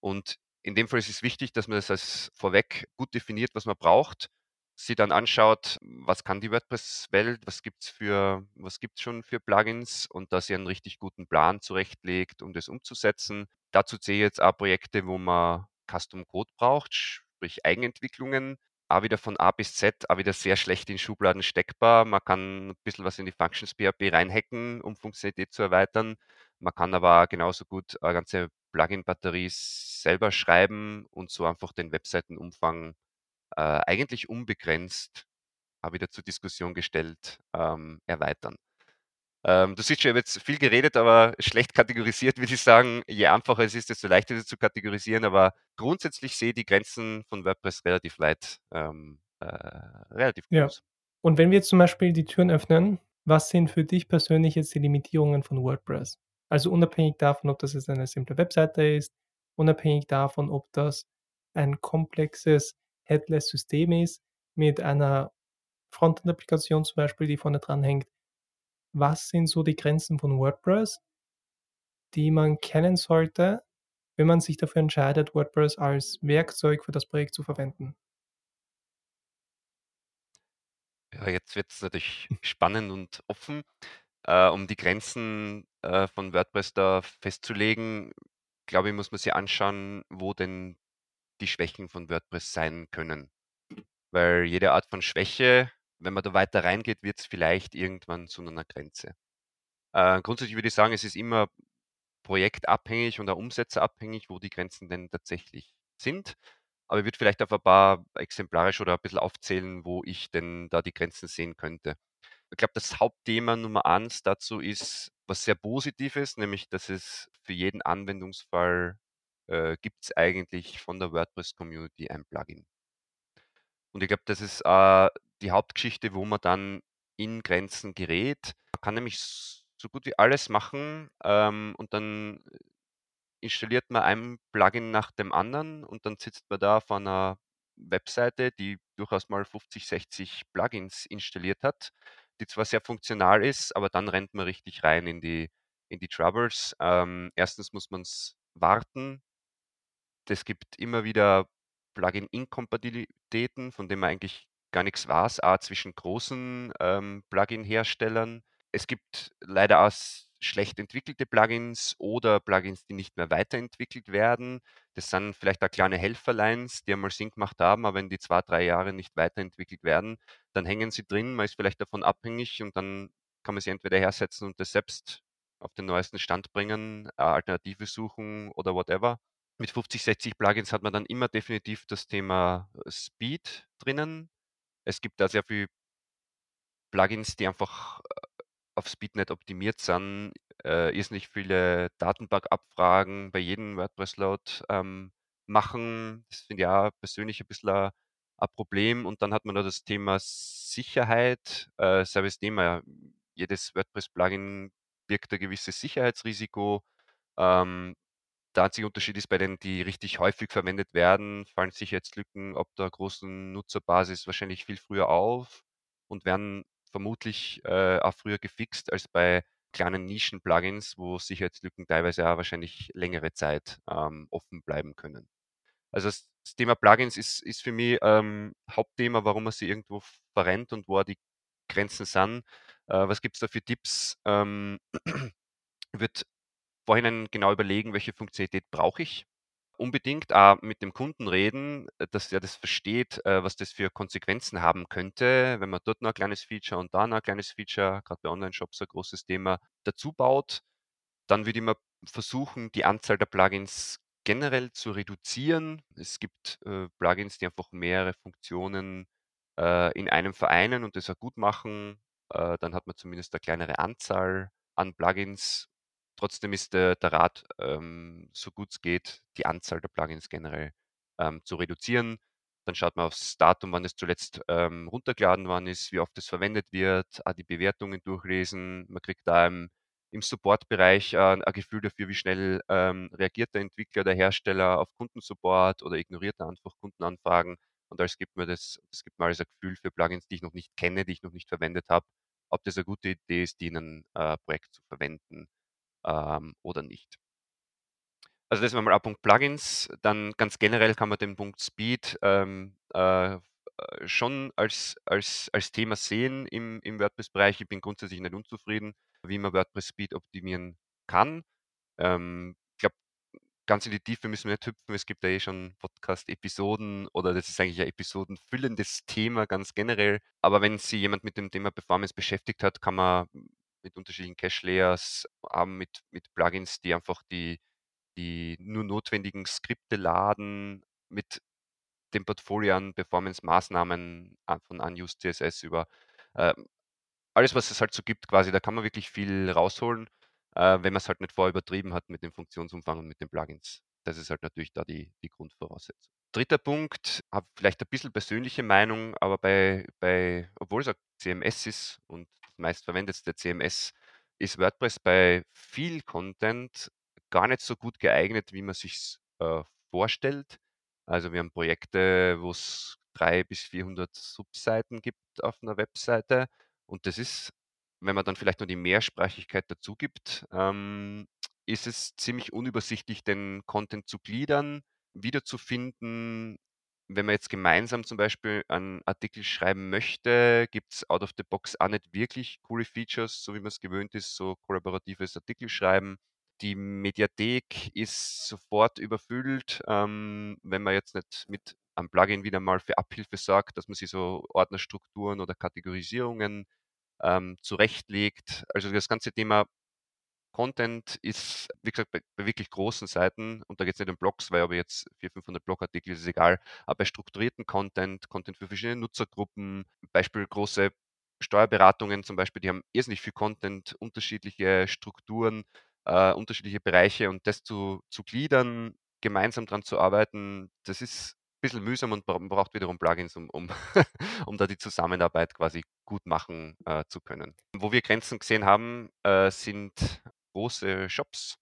[0.00, 0.34] Und
[0.64, 3.76] in dem Fall ist es wichtig, dass man das als vorweg gut definiert, was man
[3.78, 4.30] braucht,
[4.74, 10.06] sie dann anschaut, was kann die WordPress-Welt, was gibt's für, was gibt's schon für Plugins
[10.06, 13.46] und dass ihr einen richtig guten Plan zurechtlegt, um das umzusetzen.
[13.72, 18.56] Dazu zähle ich jetzt auch Projekte, wo man Custom Code braucht, sprich Eigenentwicklungen.
[18.88, 22.04] Auch wieder von A bis Z, auch wieder sehr schlecht in Schubladen steckbar.
[22.04, 26.16] Man kann ein bisschen was in die Functions PHP reinhacken, um Funktionalität zu erweitern.
[26.58, 32.94] Man kann aber genauso gut eine ganze Plugin-Batterie selber schreiben und so einfach den Webseitenumfang
[33.56, 35.26] äh, eigentlich unbegrenzt,
[35.84, 38.56] habe ich zur Diskussion gestellt, ähm, erweitern.
[39.46, 43.02] Ähm, du siehst schon, ich habe jetzt viel geredet, aber schlecht kategorisiert, würde ich sagen.
[43.08, 45.24] Je einfacher es ist, desto leichter ist es zu kategorisieren.
[45.24, 50.66] Aber grundsätzlich sehe ich die Grenzen von WordPress relativ weit, ähm, äh, relativ Ja.
[50.66, 50.82] groß.
[51.22, 54.74] Und wenn wir jetzt zum Beispiel die Türen öffnen, was sind für dich persönlich jetzt
[54.74, 56.18] die Limitierungen von WordPress?
[56.50, 59.12] Also unabhängig davon, ob das jetzt eine simple Webseite ist,
[59.56, 61.06] unabhängig davon, ob das
[61.54, 64.22] ein komplexes Headless-System ist
[64.54, 65.32] mit einer
[65.92, 68.06] Frontend-Applikation zum Beispiel, die vorne dran hängt.
[68.92, 71.00] Was sind so die Grenzen von WordPress,
[72.14, 73.64] die man kennen sollte,
[74.16, 77.96] wenn man sich dafür entscheidet, WordPress als Werkzeug für das Projekt zu verwenden?
[81.14, 83.62] Ja, jetzt wird es natürlich spannend und offen.
[84.24, 88.12] Äh, um die Grenzen äh, von WordPress da festzulegen,
[88.66, 90.76] glaube ich, muss man sich anschauen, wo denn
[91.40, 93.30] die Schwächen von WordPress sein können.
[94.12, 98.42] Weil jede Art von Schwäche, wenn man da weiter reingeht, wird es vielleicht irgendwann zu
[98.46, 99.14] einer Grenze.
[99.92, 101.48] Äh, grundsätzlich würde ich sagen, es ist immer
[102.24, 106.34] projektabhängig und auch umsetzerabhängig, wo die Grenzen denn tatsächlich sind.
[106.88, 110.68] Aber ich würde vielleicht auf ein paar exemplarisch oder ein bisschen aufzählen, wo ich denn
[110.70, 111.96] da die Grenzen sehen könnte.
[112.50, 117.52] Ich glaube, das Hauptthema Nummer eins dazu ist was sehr Positives, nämlich dass es für
[117.54, 118.98] jeden Anwendungsfall
[119.48, 122.66] äh, gibt es eigentlich von der WordPress-Community ein Plugin.
[123.92, 125.08] Und ich glaube, das ist äh,
[125.42, 126.80] die Hauptgeschichte, wo man dann
[127.16, 128.54] in Grenzen gerät.
[128.72, 132.42] Man kann nämlich so gut wie alles machen ähm, und dann
[133.40, 137.38] installiert man ein Plugin nach dem anderen und dann sitzt man da vor einer
[137.76, 141.90] Webseite, die durchaus mal 50, 60 Plugins installiert hat,
[142.40, 145.50] die zwar sehr funktional ist, aber dann rennt man richtig rein in die,
[145.88, 146.74] in die Troubles.
[146.80, 149.22] Ähm, erstens muss man es warten.
[150.30, 151.48] Es gibt immer wieder
[151.94, 158.42] Plugin-Inkompatibilitäten, von denen man eigentlich gar nichts weiß, auch zwischen großen ähm, Plugin-Herstellern.
[158.72, 159.92] Es gibt leider auch
[160.40, 164.60] schlecht entwickelte Plugins oder Plugins, die nicht mehr weiterentwickelt werden.
[164.94, 168.42] Das sind vielleicht auch kleine Helferlines, die einmal Sinn gemacht haben, aber wenn die zwei,
[168.42, 170.16] drei Jahre nicht weiterentwickelt werden,
[170.52, 173.10] dann hängen sie drin, man ist vielleicht davon abhängig und dann
[173.42, 175.22] kann man sie entweder hersetzen und das selbst
[175.60, 179.18] auf den neuesten Stand bringen, Alternative suchen oder whatever.
[179.58, 184.28] Mit 50, 60 Plugins hat man dann immer definitiv das Thema Speed drinnen.
[184.84, 185.68] Es gibt da sehr viel
[186.90, 188.00] Plugins, die einfach
[188.76, 190.32] auf Speednet optimiert sind,
[190.64, 195.12] äh, irrsinnig viele Datenbankabfragen bei jedem WordPress-Load ähm,
[195.46, 196.24] machen.
[196.30, 197.90] Das finde ich auch persönlich ein bisschen ein,
[198.56, 199.06] Problem.
[199.06, 202.82] Und dann hat man noch das Thema Sicherheit, äh, Service Thema.
[203.34, 204.70] Jedes WordPress-Plugin
[205.08, 206.82] birgt ein gewisses Sicherheitsrisiko.
[207.38, 207.94] Ähm,
[208.56, 212.90] der einzige Unterschied ist bei denen, die richtig häufig verwendet werden, fallen Sicherheitslücken ob der
[212.90, 215.64] großen Nutzerbasis wahrscheinlich viel früher auf
[216.08, 222.36] und werden vermutlich äh, auch früher gefixt als bei kleinen Nischen-Plugins, wo Sicherheitslücken teilweise auch
[222.36, 225.28] wahrscheinlich längere Zeit ähm, offen bleiben können.
[225.92, 230.02] Also das, das Thema Plugins ist, ist für mich ähm, Hauptthema, warum man sie irgendwo
[230.34, 231.18] verrennt und wo die
[231.68, 232.44] Grenzen sind.
[232.88, 234.18] Äh, was gibt es da für Tipps?
[234.26, 234.78] Ähm,
[235.92, 236.24] wird
[236.86, 239.26] vorhin genau überlegen, welche Funktionalität brauche ich
[239.76, 243.90] unbedingt auch mit dem Kunden reden, äh, dass er das versteht, äh, was das für
[243.90, 247.50] Konsequenzen haben könnte, wenn man dort noch ein kleines Feature und da noch ein kleines
[247.52, 250.60] Feature, gerade bei Online-Shops ein großes Thema, dazu baut.
[251.28, 255.82] Dann würde ich mal versuchen, die Anzahl der Plugins generell zu reduzieren.
[255.96, 259.06] Es gibt äh, Plugins, die einfach mehrere Funktionen
[259.58, 262.00] in einem vereinen und das auch gut machen.
[262.28, 265.68] Dann hat man zumindest eine kleinere Anzahl an Plugins
[266.24, 270.72] Trotzdem ist der, der Rat, ähm, so gut es geht, die Anzahl der Plugins generell
[271.18, 272.16] ähm, zu reduzieren.
[272.66, 276.26] Dann schaut man aufs Datum, wann es zuletzt ähm, runtergeladen worden ist, wie oft es
[276.26, 278.86] verwendet wird, die Bewertungen durchlesen.
[278.88, 279.68] Man kriegt da im,
[280.12, 284.88] im Support-Bereich äh, ein Gefühl dafür, wie schnell ähm, reagiert der Entwickler, der Hersteller auf
[284.96, 287.56] Kundensupport oder ignoriert er einfach Kundenanfragen.
[287.90, 290.42] Und das gibt mir das, das gibt mir alles ein Gefühl für Plugins, die ich
[290.42, 292.06] noch nicht kenne, die ich noch nicht verwendet habe,
[292.48, 295.48] ob das eine gute Idee ist, die in einem äh, Projekt zu verwenden
[296.04, 297.18] ähm, oder nicht.
[298.50, 299.88] Also das war mal ein Punkt Plugins.
[300.02, 303.38] Dann ganz generell kann man den Punkt Speed ähm, äh,
[304.06, 307.60] schon als, als, als Thema sehen im, im WordPress-Bereich.
[307.60, 311.42] Ich bin grundsätzlich nicht unzufrieden, wie man WordPress Speed optimieren kann.
[311.98, 312.94] Ähm, ich glaube,
[313.66, 314.94] ganz in die Tiefe müssen wir nicht hüpfen.
[314.94, 320.20] Es gibt ja eh schon Podcast-Episoden oder das ist eigentlich ein episodenfüllendes Thema ganz generell.
[320.42, 323.26] Aber wenn sich jemand mit dem Thema Performance beschäftigt hat, kann man
[323.84, 327.60] mit unterschiedlichen Cache-Layers haben, mit, mit Plugins, die einfach die,
[328.16, 331.40] die nur notwendigen Skripte laden, mit
[332.14, 335.86] dem Portfolio an Performance-Maßnahmen von Unused CSS über
[336.34, 336.54] äh,
[337.34, 340.08] alles, was es halt so gibt, quasi, da kann man wirklich viel rausholen,
[340.54, 343.28] äh, wenn man es halt nicht vorher übertrieben hat mit dem Funktionsumfang und mit den
[343.28, 343.82] Plugins.
[344.04, 346.12] Das ist halt natürlich da die, die Grundvoraussetzung.
[346.32, 351.66] Dritter Punkt, habe vielleicht ein bisschen persönliche Meinung, aber bei, bei obwohl es ein CMS
[351.66, 353.92] ist und meistverwendetste CMS
[354.38, 356.90] ist WordPress bei viel Content
[357.30, 360.58] gar nicht so gut geeignet, wie man sich äh, vorstellt.
[361.06, 366.48] Also wir haben Projekte, wo es drei bis 400 Subseiten gibt auf einer Webseite
[366.86, 367.50] und das ist,
[368.00, 371.26] wenn man dann vielleicht noch die Mehrsprachigkeit dazu gibt, ähm,
[371.66, 374.82] ist es ziemlich unübersichtlich, den Content zu gliedern,
[375.14, 376.58] wiederzufinden.
[377.08, 381.42] Wenn man jetzt gemeinsam zum Beispiel einen Artikel schreiben möchte, gibt es out of the
[381.48, 386.16] box auch nicht wirklich coole Features, so wie man es gewöhnt ist, so kollaboratives Artikelschreiben.
[386.62, 392.80] Die Mediathek ist sofort überfüllt, ähm, wenn man jetzt nicht mit einem Plugin wieder mal
[392.80, 396.66] für Abhilfe sorgt, dass man sich so Ordnerstrukturen oder Kategorisierungen
[397.22, 398.64] ähm, zurechtlegt.
[398.74, 399.66] Also das ganze Thema
[400.54, 404.16] Content ist, wie gesagt, bei, bei wirklich großen Seiten, und da geht es nicht um
[404.16, 408.56] Blogs, weil aber jetzt 400, 500 Blogartikel ist es egal, aber bei strukturierten Content, Content
[408.56, 410.90] für verschiedene Nutzergruppen, Beispiel große
[411.42, 415.64] Steuerberatungen zum Beispiel, die haben irrsinnig viel Content, unterschiedliche Strukturen,
[416.06, 421.60] äh, unterschiedliche Bereiche und das zu, zu gliedern, gemeinsam daran zu arbeiten, das ist ein
[421.62, 423.68] bisschen mühsam und man braucht wiederum Plugins, um, um,
[424.46, 427.56] um da die Zusammenarbeit quasi gut machen äh, zu können.
[427.74, 430.22] Wo wir Grenzen gesehen haben, äh, sind
[430.54, 431.58] große Shops.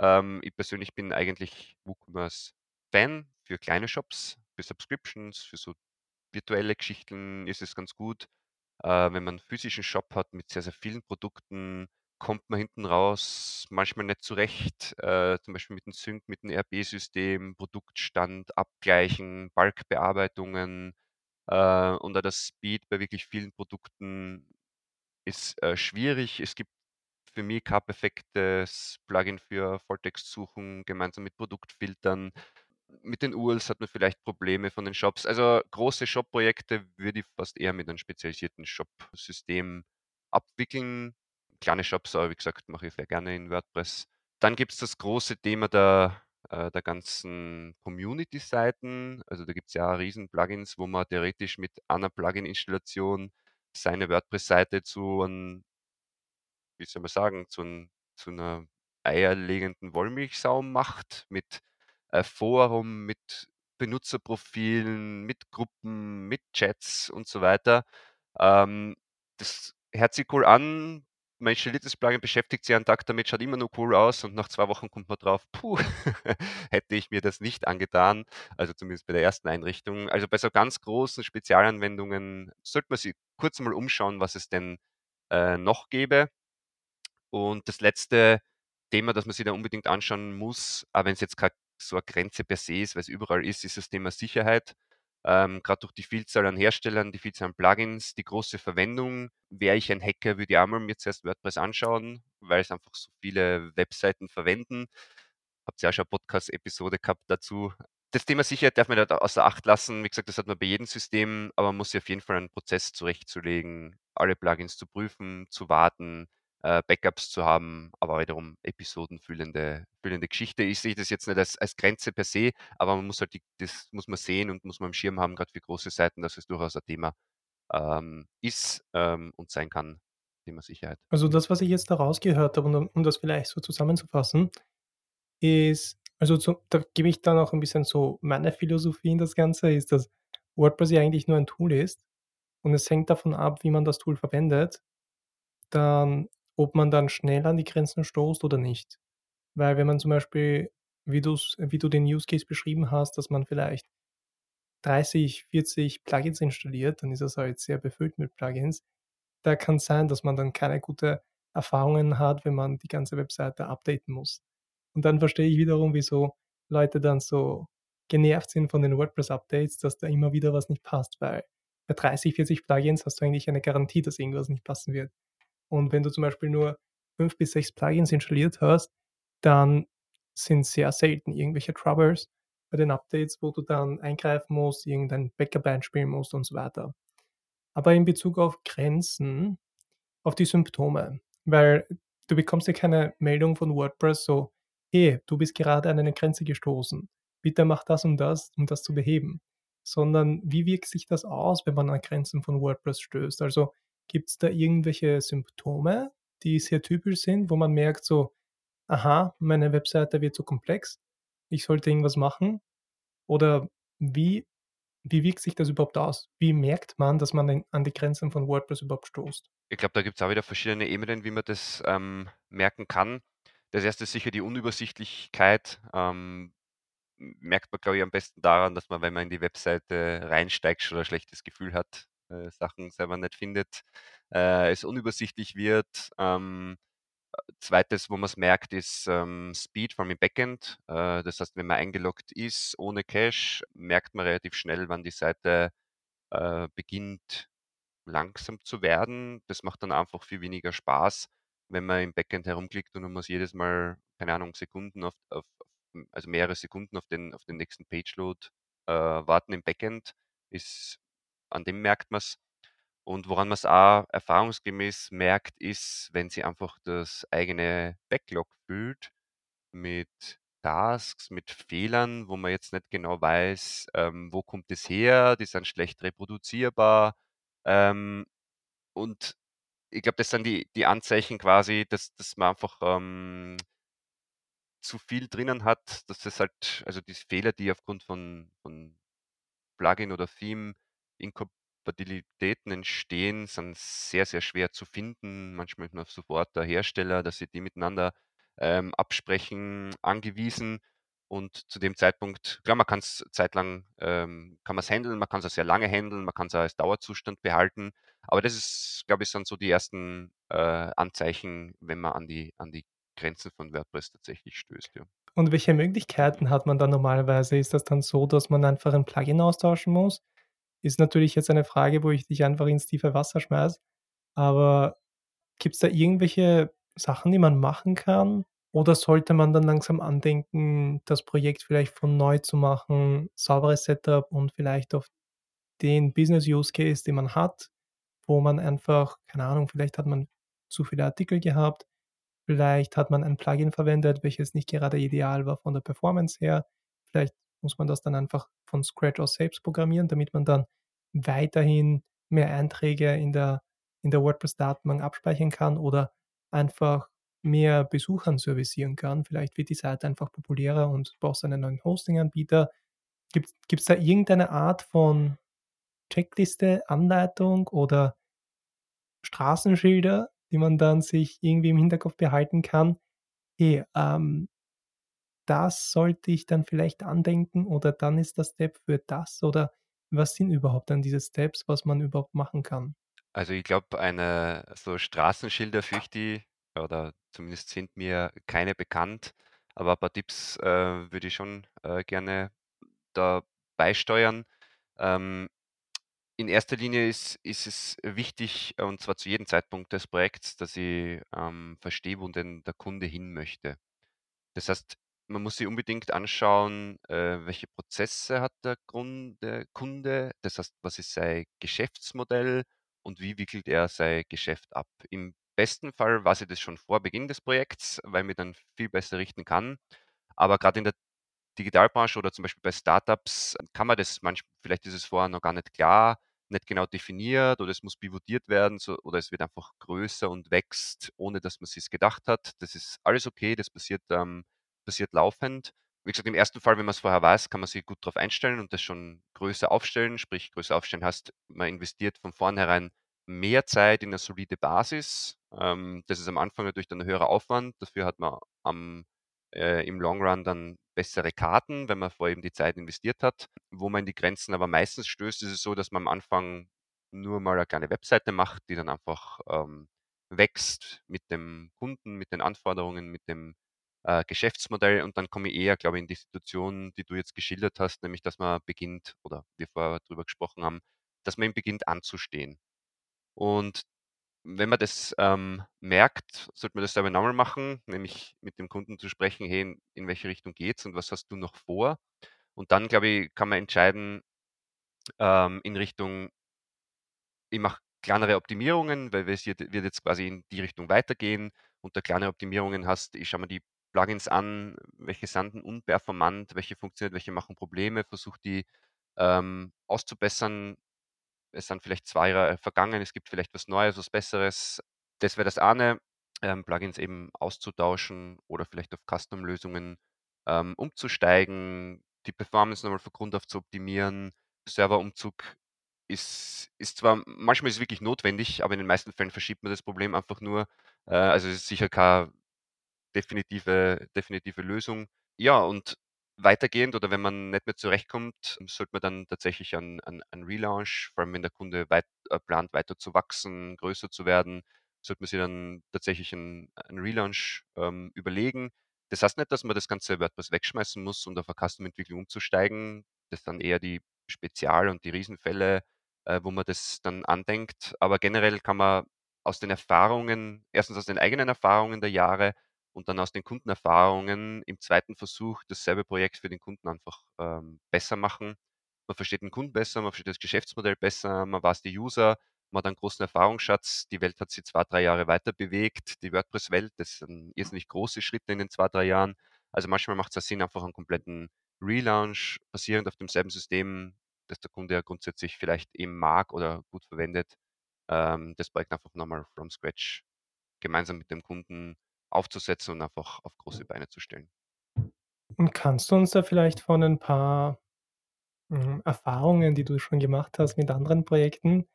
[0.00, 5.74] Ähm, ich persönlich bin eigentlich WooCommerce-Fan für kleine Shops, für Subscriptions, für so
[6.32, 8.26] virtuelle Geschichten ist es ganz gut.
[8.84, 12.86] Äh, wenn man einen physischen Shop hat mit sehr, sehr vielen Produkten, kommt man hinten
[12.86, 19.50] raus manchmal nicht zurecht, äh, zum Beispiel mit dem Sync, mit dem ERP-System, Produktstand abgleichen,
[19.54, 20.94] Bulkbearbeitungen
[21.48, 24.46] äh, und auch das Speed bei wirklich vielen Produkten
[25.26, 26.40] ist äh, schwierig.
[26.40, 26.70] Es gibt
[27.32, 32.32] für mich kein perfektes Plugin für Volltextsuchen gemeinsam mit Produktfiltern.
[33.02, 35.26] Mit den URLs hat man vielleicht Probleme von den Shops.
[35.26, 39.84] Also große Shop-Projekte würde ich fast eher mit einem spezialisierten Shop-System
[40.30, 41.14] abwickeln.
[41.60, 44.06] Kleine Shops, aber wie gesagt, mache ich sehr gerne in WordPress.
[44.40, 49.22] Dann gibt es das große Thema der, äh, der ganzen Community-Seiten.
[49.26, 53.30] Also da gibt es ja riesen Plugins, wo man theoretisch mit einer Plugin-Installation
[53.76, 55.64] seine WordPress-Seite zu einem
[56.80, 58.66] wie soll man sagen, zu, zu einer
[59.04, 61.60] eierlegenden Wollmilchsau macht mit
[62.10, 67.84] äh, Forum, mit Benutzerprofilen, mit Gruppen, mit Chats und so weiter.
[68.38, 68.96] Ähm,
[69.38, 71.06] das hört sich cool an.
[71.38, 74.34] Man installiert das Plugin, beschäftigt sich einen Tag damit, schaut immer nur cool aus und
[74.34, 75.78] nach zwei Wochen kommt man drauf, puh,
[76.70, 78.24] hätte ich mir das nicht angetan.
[78.58, 80.10] Also zumindest bei der ersten Einrichtung.
[80.10, 84.78] Also bei so ganz großen Spezialanwendungen sollte man sich kurz mal umschauen, was es denn
[85.30, 86.30] äh, noch gäbe.
[87.30, 88.40] Und das letzte
[88.90, 92.02] Thema, das man sich da unbedingt anschauen muss, auch wenn es jetzt keine so eine
[92.02, 94.74] Grenze per se ist, weil es überall ist, ist das Thema Sicherheit.
[95.24, 99.30] Ähm, Gerade durch die Vielzahl an Herstellern, die Vielzahl an Plugins, die große Verwendung.
[99.50, 103.10] Wäre ich ein Hacker, würde ich einmal mir zuerst WordPress anschauen, weil es einfach so
[103.20, 104.86] viele Webseiten verwenden.
[105.66, 107.72] Habt ihr auch schon eine Podcast-Episode gehabt dazu.
[108.12, 110.02] Das Thema Sicherheit darf man nicht außer Acht lassen.
[110.02, 112.38] Wie gesagt, das hat man bei jedem System, aber man muss sich auf jeden Fall
[112.38, 116.28] einen Prozess zurechtzulegen, alle Plugins zu prüfen, zu warten,
[116.62, 120.62] äh, Backups zu haben, aber wiederum episodenfüllende füllende Geschichte.
[120.64, 123.42] Ich sehe das jetzt nicht als, als Grenze per se, aber man muss halt die,
[123.58, 126.36] das muss man sehen und muss man im Schirm haben, gerade für große Seiten, dass
[126.36, 127.12] es durchaus ein Thema
[127.72, 130.00] ähm, ist ähm, und sein kann,
[130.46, 130.98] Thema Sicherheit.
[131.10, 134.50] Also das, was ich jetzt da rausgehört habe, um, um das vielleicht so zusammenzufassen,
[135.40, 139.34] ist, Also, so da gebe ich dann auch 'n bisschen so meine Philosophie in das
[139.36, 140.10] Ganze, ist, dass
[140.56, 142.04] WordPress ja eigentlich nur ein Tool ist
[142.62, 144.82] und es hängt davon ab, wie man das Tool verwendet,
[145.70, 148.98] dann ob man dann schnell an die Grenzen stoßt oder nicht.
[149.56, 150.72] Weil wenn man zum Beispiel,
[151.06, 153.86] wie wie du den Use Case beschrieben hast, dass man vielleicht
[154.82, 158.84] 30, 40 Plugins installiert, dann ist das halt sehr befüllt mit Plugins.
[159.44, 161.22] Da kann's sein, dass man dann keine gute
[161.54, 164.42] Erfahrungen hat, wenn man die ganze Webseite updaten muss.
[164.94, 166.34] Und dann verstehe ich wiederum, wieso
[166.68, 167.66] Leute dann so
[168.08, 171.44] genervt sind von den WordPress-Updates, dass da immer wieder was nicht passt, weil
[171.88, 175.12] bei 30, 40 Plugins hast du eigentlich eine Garantie, dass irgendwas nicht passen wird.
[175.70, 176.78] Und wenn du zum Beispiel nur
[177.18, 178.92] 5 bis 6 Plugins installiert hast,
[179.42, 179.86] dann
[180.34, 182.28] sind sehr selten irgendwelche Troubles
[182.70, 186.94] bei den Updates, wo du dann eingreifen musst, irgendein Backup einspielen musst und so weiter.
[187.74, 189.58] Aber in Bezug auf Grenzen,
[190.24, 191.86] auf die Symptome, weil
[192.28, 194.52] du bekommst ja keine Meldung von WordPress so:
[194.92, 197.08] „Hey, du bist gerade an eine Grenze gestoßen.
[197.42, 199.40] Bitte mach das und das, um das zu beheben.“
[199.84, 203.42] Sondern wie wirkt sich das aus, wenn man an Grenzen von WordPress stößt?
[203.42, 203.74] Also,
[204.10, 206.12] gibt's da irgendwelche Symptome,
[206.44, 208.34] die sehr typisch sind, wo man merkt so:
[208.88, 211.00] „Aha, meine Webseite wird zu komplex.
[211.50, 212.60] Ich sollte irgendwas machen.“
[213.28, 213.68] Oder
[214.00, 214.46] wie
[215.04, 216.30] wie wirkt sich das überhaupt aus?
[216.38, 219.50] Wie merkt man, dass man an die Grenzen von WordPress überhaupt stoßt?
[219.68, 223.22] Ich glaube, da gibt's auch wieder verschiedene Ebenen, wie man das, ähm, merken kann.
[223.70, 225.80] Das erste ist sicher die Unübersichtlichkeit.
[225.94, 226.52] Ähm,
[227.18, 230.82] merkt man, glaube ich, am besten daran, dass man, wenn man in die Webseite reinsteigt,
[230.82, 233.82] schon ein schlechtes Gefühl hat, äh, Sachen selber nicht findet,
[234.34, 236.10] äh, es unübersichtlich wird.
[236.18, 236.76] Ähm,
[237.32, 240.78] äh, 2., wo man's merkt, ist, ähm, Speed, im Backend.
[240.88, 245.10] Äh, das heißt, wenn man eingeloggt ist ohne Cache, merkt man relativ schnell, wann die
[245.12, 245.72] Seite,
[246.30, 247.48] äh, beginnt
[248.06, 249.42] langsam zu werden.
[249.48, 251.28] Das macht dann einfach viel weniger Spaß,
[251.70, 255.44] wenn man im Backend herumklickt und man muss jedes Mal, keine Ahnung, Sekunden auf auf
[256.12, 258.48] also mehrere Sekunden auf den auf den nächsten Page-Load,
[258.86, 260.14] äh, warten im Backend,
[260.50, 260.99] ist
[261.50, 262.38] an dem merkt man's.
[263.04, 269.10] Und woran man's auch erfahrungsgemäß merkt, ist, wenn sich einfach das eigene Backlog füllt
[269.72, 270.08] mit
[270.62, 275.36] Tasks, mit Fehlern, wo man jetzt nicht genau weiß, ähm, wo kommt das her?
[275.36, 277.16] Die sind schlecht reproduzierbar.
[277.66, 278.26] Ähm,
[278.94, 279.36] und
[279.90, 283.56] ich glaube, das sind die die Anzeichen quasi, dass dass man einfach, ähm
[284.82, 288.96] zu viel drinnen hat, dass das halt also diese Fehler, die aufgrund von von
[289.78, 290.74] Plugin oder Theme
[291.20, 295.54] Inkompatibilitäten entstehen, sind sehr, sehr schwer zu finden.
[295.54, 298.12] Manchmal ist man Support der Hersteller, dass sie die miteinander,
[298.58, 300.80] ähm, absprechen, angewiesen.
[301.28, 305.50] Und zu dem Zeitpunkt klar, man kann's zeitlang ähm, kann man's händeln, man kann's auch
[305.50, 307.92] sehr lange händeln, man kann's auch als Dauerzustand behalten.
[308.22, 310.56] Aber das ist, glaube ich, sind so die ersten, äh,
[310.96, 312.84] Anzeichen, wenn man an die an die
[313.16, 315.04] Grenzen von WordPress tatsächlich stößt, ja.
[315.36, 317.56] Und welche Möglichkeiten hat man da normalerweise?
[317.56, 320.22] Ist das dann so, dass man einfach 'n Plugin austauschen muss?
[320.82, 323.80] Ist natürlich jetzt eine Frage, wo ich dich einfach ins tiefe Wasser schmeiße.
[324.36, 324.96] Aber
[325.58, 328.44] gibt's da irgendwelche Sachen, die man machen kann?
[328.72, 334.30] Oder sollte man dann langsam andenken, das Projekt vielleicht von neu zu machen, sauberes Setup
[334.32, 335.08] und vielleicht auf
[335.82, 337.70] den Business Use Case, den man hat,
[338.26, 340.28] wo man einfach keine Ahnung, vielleicht hat man
[340.70, 341.86] zu viele Artikel gehabt,
[342.46, 346.66] vielleicht hat man ein Plugin verwendet, welches nicht gerade ideal war von der Performance her.
[347.12, 350.66] Vielleicht muss man das dann einfach von Scratch aus selbst programmieren, damit man dann
[351.12, 353.62] weiterhin mehr Einträge in der
[354.02, 356.12] in der WordPress-Datenbank abspeichern kann oder
[356.50, 357.08] einfach
[357.42, 359.24] mehr Besuchern servicieren kann.
[359.24, 362.70] Vielleicht wird die Seite einfach populärer und brauchst einen neuen Hosting-Anbieter.
[363.32, 365.38] Gibt's gibt's da irgendeine Art von
[366.12, 368.16] Checkliste, Anleitung oder
[369.22, 372.98] Straßenschilder, die man dann sich irgendwie im Hinterkopf behalten kann:
[373.58, 374.48] „Hey, ähm,
[375.50, 379.74] das sollte ich dann vielleicht andenken oder dann ist der Step für das“, oder
[380.12, 382.94] was sind überhaupt dann diese Steps, was man überhaupt machen kann?
[383.34, 389.34] Also, ich glaube, eine so Straßenschilder fürchte ich oder zumindest sind mir keine bekannt,
[389.74, 390.64] aber ein paar Tipps, äh,
[391.12, 392.50] würde ich schon, äh, gerne
[393.14, 393.42] da
[393.78, 394.44] beisteuern.
[394.98, 395.48] Ähm,
[396.36, 400.76] in erster Linie ist ist es wichtig, und zwar zu jedem Zeitpunkt des Projekts, dass
[400.76, 403.78] ich, ähm, verstehe, wo denn der Kunde hin möchte.
[404.54, 404.96] Das heißt,
[405.30, 410.32] man muss sich unbedingt anschauen, äh, welche Prozesse hat der Grunde Kunde?
[410.42, 412.64] Das heißt, was ist sein Geschäftsmodell
[413.02, 414.88] und wie wickelt er sein Geschäft ab?
[415.10, 418.88] Im besten Fall weiß ich das schon vor Beginn des Projekts, weil mich dann viel
[418.88, 419.78] besser richten kann.
[420.36, 420.94] Aber grad in der
[421.58, 425.40] Digitalbranche oder zum Beispiel bei Start-ups kann man das manch vielleicht ist es vorher noch
[425.42, 429.42] gar nicht klar, nicht genau definiert oder es muss pivotiert werden, so oder es wird
[429.42, 432.52] einfach größer und wächst, ohne dass man sich's gedacht hat.
[432.60, 434.44] Das ist alles okay, das passiert, ähm
[434.90, 435.72] passiert laufend.
[436.04, 438.16] wie gesagt, im ersten Fall, wenn man es vorher weiß, kann man sich gut darauf
[438.16, 440.18] einstellen und das schon größer aufstellen.
[440.18, 442.90] Sprich, größer aufstellen heißt, man investiert von vornherein
[443.26, 445.38] mehr Zeit in eine solide Basis.
[445.52, 447.76] Ähm, das ist am Anfang natürlich dann ein höherer Aufwand.
[447.80, 449.04] Dafür hat man am,
[449.54, 453.48] äh, im Long Run dann bessere Karten, wenn man vorher eben die Zeit investiert hat.
[453.70, 456.68] Wo man in die Grenzen aber meistens stößt, ist es so, dass man am Anfang
[457.12, 459.88] nur mal eine kleine Webseite macht, die dann einfach ähm,
[460.30, 463.54] wächst mit dem Kunden, mit den Anforderungen, mit dem
[464.04, 467.34] äh, Geschäftsmodell und dann komme ich eher, glaube ich, in die Situation, die du jetzt
[467.34, 470.80] geschildert hast, nämlich dass man beginnt oder wir vorher darüber gesprochen haben,
[471.24, 472.58] dass man beginnt anzustehen.
[473.34, 473.82] Und
[474.44, 478.98] wenn man das ähm, merkt, sollte man das selber nochmal machen, nämlich mit dem Kunden
[478.98, 481.98] zu sprechen, hey, in, in welche Richtung geht's und was hast du noch vor?
[482.54, 484.22] Und dann, glaube ich, kann man entscheiden
[485.18, 486.30] ähm, in Richtung,
[487.50, 491.50] ich mache kleinere Optimierungen, weil es wird jetzt quasi in die Richtung weitergehen
[491.82, 496.76] und da kleine Optimierungen hast, ich schaue mir die Plugins an, welche sind unperformant, welche
[496.76, 498.66] funktionieren, welche machen Probleme, versuche die
[499.16, 500.76] ähm, auszubessern.
[501.52, 504.82] Es sind vielleicht zwei Jahre vergangen, es gibt vielleicht was Neues, was Besseres.
[505.20, 506.00] Das wäre das eine,
[506.42, 509.98] ähm, Plugins eben auszutauschen oder vielleicht auf Custom-Lösungen
[510.46, 514.32] ähm, umzusteigen, die Performance nochmal von Grund auf zu optimieren.
[514.68, 515.42] Serverumzug
[516.08, 519.72] ist, ist zwar manchmal ist es wirklich notwendig, aber in den meisten Fällen verschiebt man
[519.72, 520.66] das Problem einfach nur.
[521.06, 522.32] Äh, also es ist sicher keine
[523.14, 525.06] definitive, definitive Lösung.
[525.38, 525.96] Ja, und
[526.36, 528.34] weitergehend oder wenn man nicht mehr zurechtkommt,
[528.66, 532.72] sollte man dann tatsächlich an, an, Relaunch, vor allem wenn der Kunde weit, äh, plant,
[532.72, 534.62] weiter zu wachsen, größer zu werden,
[535.02, 538.70] sollte man sich dann tatsächlich einen, Relaunch ähm, überlegen.
[539.10, 543.04] Das heißt nicht, dass man das ganze WordPress wegschmeißen muss und auf eine Custom-Entwicklung umzusteigen.
[543.30, 545.82] Das sind eher die Spezial- und die Riesenfälle,
[546.26, 547.94] äh, wo man das dann andenkt.
[548.00, 549.04] Aber generell kann man
[549.44, 552.54] aus den Erfahrungen, erstens aus den eigenen Erfahrungen der Jahre
[553.00, 557.80] und dann aus den Kundenerfahrungen im zweiten Versuch dasselbe Projekt für den Kunden einfach ähm,
[557.90, 558.56] besser machen.
[559.08, 562.36] Man versteht den Kunden besser, man versteht das Geschäftsmodell besser, man weiß die User,
[562.70, 564.06] man hat einen großen Erfahrungsschatz.
[564.08, 566.22] Die Welt hat sich zwei, drei Jahre weiter bewegt.
[566.22, 569.34] Die WordPress-Welt, das sind irrsinnig große Schritte in den zwei, drei Jahren.
[569.72, 571.48] Also manchmal macht es ja Sinn, einfach einen kompletten
[571.82, 574.14] Relaunch basierend auf demselben System,
[574.48, 577.54] das der Kunde ja grundsätzlich vielleicht eben mag oder gut verwendet,
[578.08, 580.22] ähm, das Projekt einfach nochmal from scratch
[580.80, 581.96] gemeinsam mit dem Kunden
[582.30, 584.50] aufzusetzen und einfach auf große Beine zu stellen.
[585.56, 587.78] Und kannst du uns da vielleicht von ein paar,
[588.70, 591.88] hm, Erfahrungen, die du schon gemacht hast mit anderen Projekten,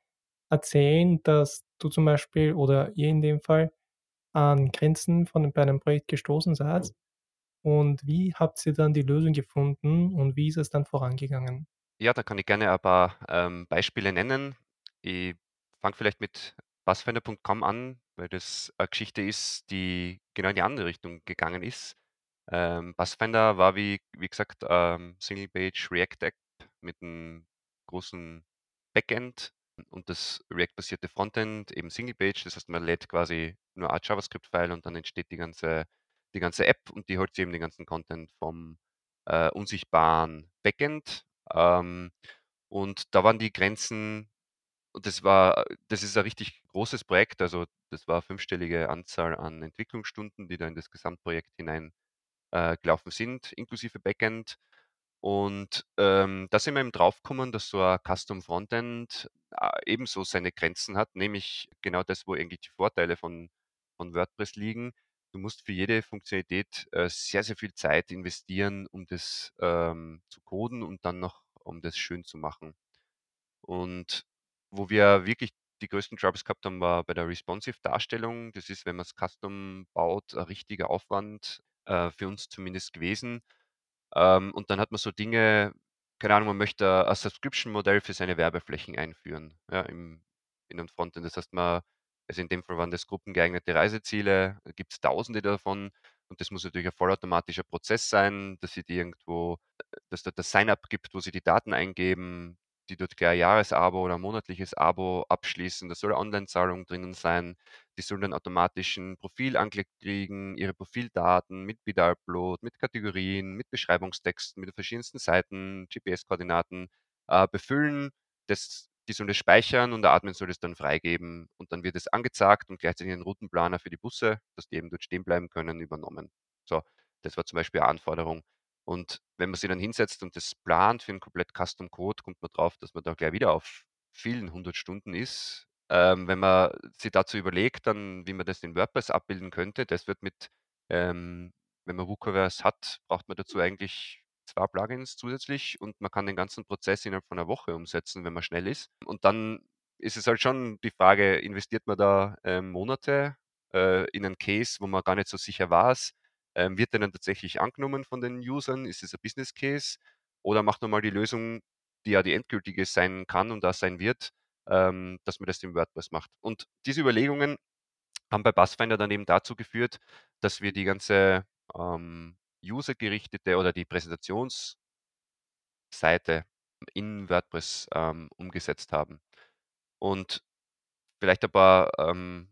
[0.51, 3.73] erzählen, dass du zum Beispiel oder ihr in dem Fall
[4.33, 6.93] an Grenzen von bei einem Projekt gestoßen seid?
[7.63, 11.67] Und wie habt ihr dann die Lösung gefunden und wie ist es dann vorangegangen?
[11.99, 14.55] Ja, da kann ich gerne ein paar ähm, Beispiele nennen.
[15.01, 15.35] Ich
[15.81, 20.87] fange vielleicht mit Pathfinder.com an, weil das eine Geschichte ist, die genau in die andere
[20.87, 21.95] Richtung gegangen ist.
[22.51, 26.35] Ähm, Pathfinder war, wie, wie gesagt, ähm, Single-Page React-App
[26.81, 27.47] mit einem
[27.87, 28.45] großen
[28.93, 29.53] Backend
[29.89, 32.43] und das React-basierte Frontend eben Single-Page.
[32.45, 35.85] Das heißt, man lädt quasi nur ein JavaScript-File und dann entsteht die ganze,
[36.33, 38.77] die ganze App und die holt eben den ganzen Content vom
[39.25, 41.25] äh, unsichtbaren Backend.
[41.53, 42.11] Ähm,
[42.69, 44.29] und da waren die Grenzen,
[44.95, 49.35] und das war, das ist ein richtig großes Projekt, also das war eine fünfstellige Anzahl
[49.35, 51.93] an Entwicklungsstunden, die da in das Gesamtprojekt hinein
[52.51, 54.57] äh, gelaufen sind, inklusive Backend.
[55.21, 60.51] Und ähm, da sind wir eben draufgekommen, dass so ein Custom Frontend äh, ebenso seine
[60.51, 63.49] Grenzen hat, nämlich genau das, wo eigentlich die Vorteile von,
[63.97, 64.93] von WordPress liegen.
[65.33, 70.41] Du musst für jede Funktionalität äh, sehr, sehr viel Zeit investieren, um das ähm, zu
[70.41, 72.75] coden und dann noch, um das schön zu machen.
[73.61, 74.25] Und
[74.71, 75.51] wo wir wirklich
[75.81, 78.53] die größten Troubles gehabt haben, war bei der Responsive-Darstellung.
[78.53, 83.41] Das ist, wenn man es custom baut, ein richtiger Aufwand, äh, für uns zumindest gewesen.
[84.15, 85.73] Ähm, und dann hat man so Dinge,
[86.19, 90.23] keine Ahnung, man möchte ein Subscription-Modell für seine Werbeflächen einführen, ja, im,
[90.69, 91.25] in den Frontend.
[91.25, 91.81] Das heißt, man,
[92.27, 95.91] also in dem Fall waren das gruppengeeignete Reiseziele, gibt es tausende davon
[96.29, 99.57] und das muss natürlich ein vollautomatischer Prozess sein, dass sie die irgendwo,
[100.09, 102.57] dass da das Sign-up gibt, wo sie die Daten eingeben,
[102.89, 105.89] die dort gleich ein Jahresabo oder ein monatliches Abo abschließen.
[105.89, 107.55] Da soll eine Online-Zahlung drinnen sein.
[107.97, 113.69] Die sollen dann automatisch ein Profil angeklickt kriegen, ihre Profildaten mit Bit-Upload, mit Kategorien, mit
[113.71, 116.89] Beschreibungstexten, mit den verschiedensten Seiten, GPS-Koordinaten
[117.27, 118.11] äh, befüllen.
[118.47, 121.95] Das, die sollen das speichern und der Admin soll das dann freigeben und dann wird
[121.95, 125.49] es angezeigt und gleichzeitig ein Routenplaner für die Busse, dass die eben dort stehen bleiben
[125.49, 126.29] können, übernommen.
[126.65, 126.81] So,
[127.23, 128.41] das war zum Beispiel eine Anforderung.
[128.85, 132.41] Und wenn man sich dann hinsetzt und das plant für einen komplett Custom Code, kommt
[132.41, 133.83] man drauf, dass man da gleich wieder auf
[134.13, 135.67] vielen hundert Stunden ist.
[135.89, 140.07] Ähm, wenn man sich dazu überlegt, dann, wie man das in WordPress abbilden könnte, das
[140.07, 140.49] wird mit
[140.89, 141.53] ähm,
[141.85, 146.35] wenn man WooCommerce hat, braucht man dazu eigentlich zwei Plugins zusätzlich und man kann den
[146.35, 148.89] ganzen Prozess innerhalb von einer Woche umsetzen, wenn man schnell ist.
[149.05, 149.59] Und dann
[149.99, 153.35] ist es halt schon die Frage, investiert man da ähm, Monate
[153.73, 156.13] äh, in einen Case, wo man gar nicht so sicher weiß,
[156.55, 158.85] ähm, wird der dann tatsächlich angenommen von den Usern?
[158.85, 159.97] Ist es ein Business Case?
[160.43, 161.61] Oder macht man mal die Lösung,
[162.05, 164.31] die ja die endgültige sein kann und das sein wird,
[164.69, 166.31] ähm, dass man das im WordPress macht.
[166.41, 167.57] Und diese Überlegungen
[168.31, 169.99] haben bei Bassfinder dann eben dazu geführt,
[170.41, 171.45] dass wir die ganze
[171.75, 174.77] ähm, usergerichtete oder die Präsentationsseite
[176.93, 179.19] in WordPress ähm, umgesetzt haben.
[179.99, 180.43] Und
[181.21, 182.49] vielleicht ein paar, ähm,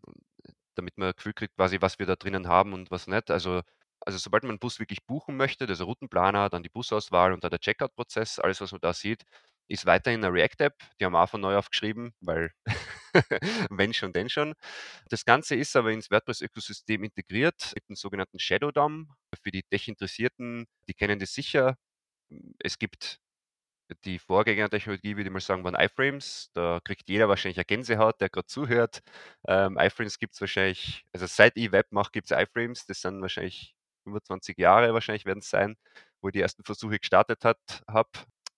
[0.75, 3.31] damit man ein Gefühl kriegt, quasi, was wir da drinnen haben und was nicht.
[3.31, 3.61] Also,
[4.05, 7.51] also sobald man einen Bus wirklich buchen möchte, also Routenplaner, dann die Busauswahl und dann
[7.51, 9.23] der Checkout-Prozess, alles, was man da sieht,
[9.67, 10.75] ist weiterhin eine React-App.
[10.99, 12.51] Die haben wir auch von neu aufgeschrieben, weil
[13.69, 14.53] wenn schon, denn schon.
[15.09, 19.09] Das Ganze ist aber ins WordPress-Ökosystem integriert mit dem sogenannten Shadow DOM.
[19.41, 21.77] Für die Tech-Interessierten, die kennen das sicher.
[22.59, 23.19] Es gibt
[24.05, 26.49] die Vorgängertechnologie, würde ich mal sagen, waren iFrames.
[26.53, 29.01] Da kriegt jeder wahrscheinlich eine Gänsehaut, der gerade zuhört.
[29.47, 32.85] Ähm, iFrames gibt es wahrscheinlich, also seit ich Web mache, gibt es iFrames.
[32.85, 35.75] Das sind wahrscheinlich 25 Jahre, wahrscheinlich werden es sein,
[36.21, 38.09] wo ich die ersten Versuche gestartet habe.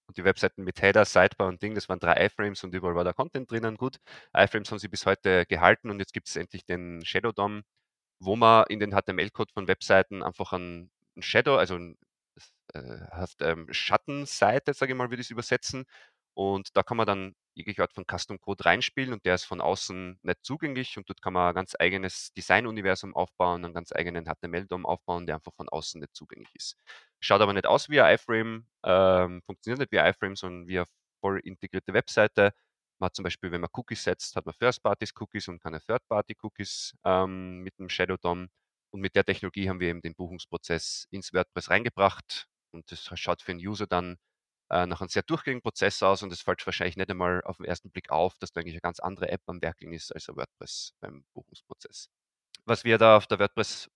[0.08, 3.04] Und die Webseiten mit Header, Sidebar und Ding, das waren drei iFrames und überall war
[3.04, 3.76] der Content drinnen.
[3.78, 3.98] Gut,
[4.38, 7.64] iFrames haben sie bis heute gehalten und jetzt gibt es endlich den Shadow DOM,
[8.20, 11.98] wo man in den HTML-Code von Webseiten einfach einen Shadow, also ein
[12.74, 15.86] äh, ähm, Schattenseite, sage ich mal, würde ich es übersetzen.
[16.36, 19.62] Und da kann man dann jegliche Art von Custom Code reinspielen und der ist von
[19.62, 24.26] außen nicht zugänglich und dort kann man ein ganz eigenes Design-Universum aufbauen, einen ganz eigenen
[24.26, 26.76] HTML-DOM aufbauen, der einfach von außen nicht zugänglich ist.
[27.22, 30.80] Schaut aber nicht aus wie ein iFrame, ähm, funktioniert nicht wie ein iFrame, sondern wie
[30.80, 30.88] eine
[31.22, 32.52] voll integrierte Webseite.
[33.00, 37.60] Man hat zum Beispiel, wenn man Cookies setzt, hat man First-Parties-Cookies und keine Third-Party-Cookies ähm,
[37.60, 38.50] mit dem Shadow DOM.
[38.92, 42.48] Und mit der Technologie haben wir eben den Buchungsprozess ins WordPress reingebracht.
[42.72, 44.18] Und das schaut für den User dann
[44.70, 47.66] äh, nach einem sehr durchgängigen Prozess aus und es fällt wahrscheinlich nicht einmal auf den
[47.66, 50.36] ersten Blick auf, dass da eigentlich eine ganz andere App am Werkeln ist als ein
[50.36, 52.10] WordPress beim Buchungsprozess.
[52.66, 53.90] Was wir da auf der WordPress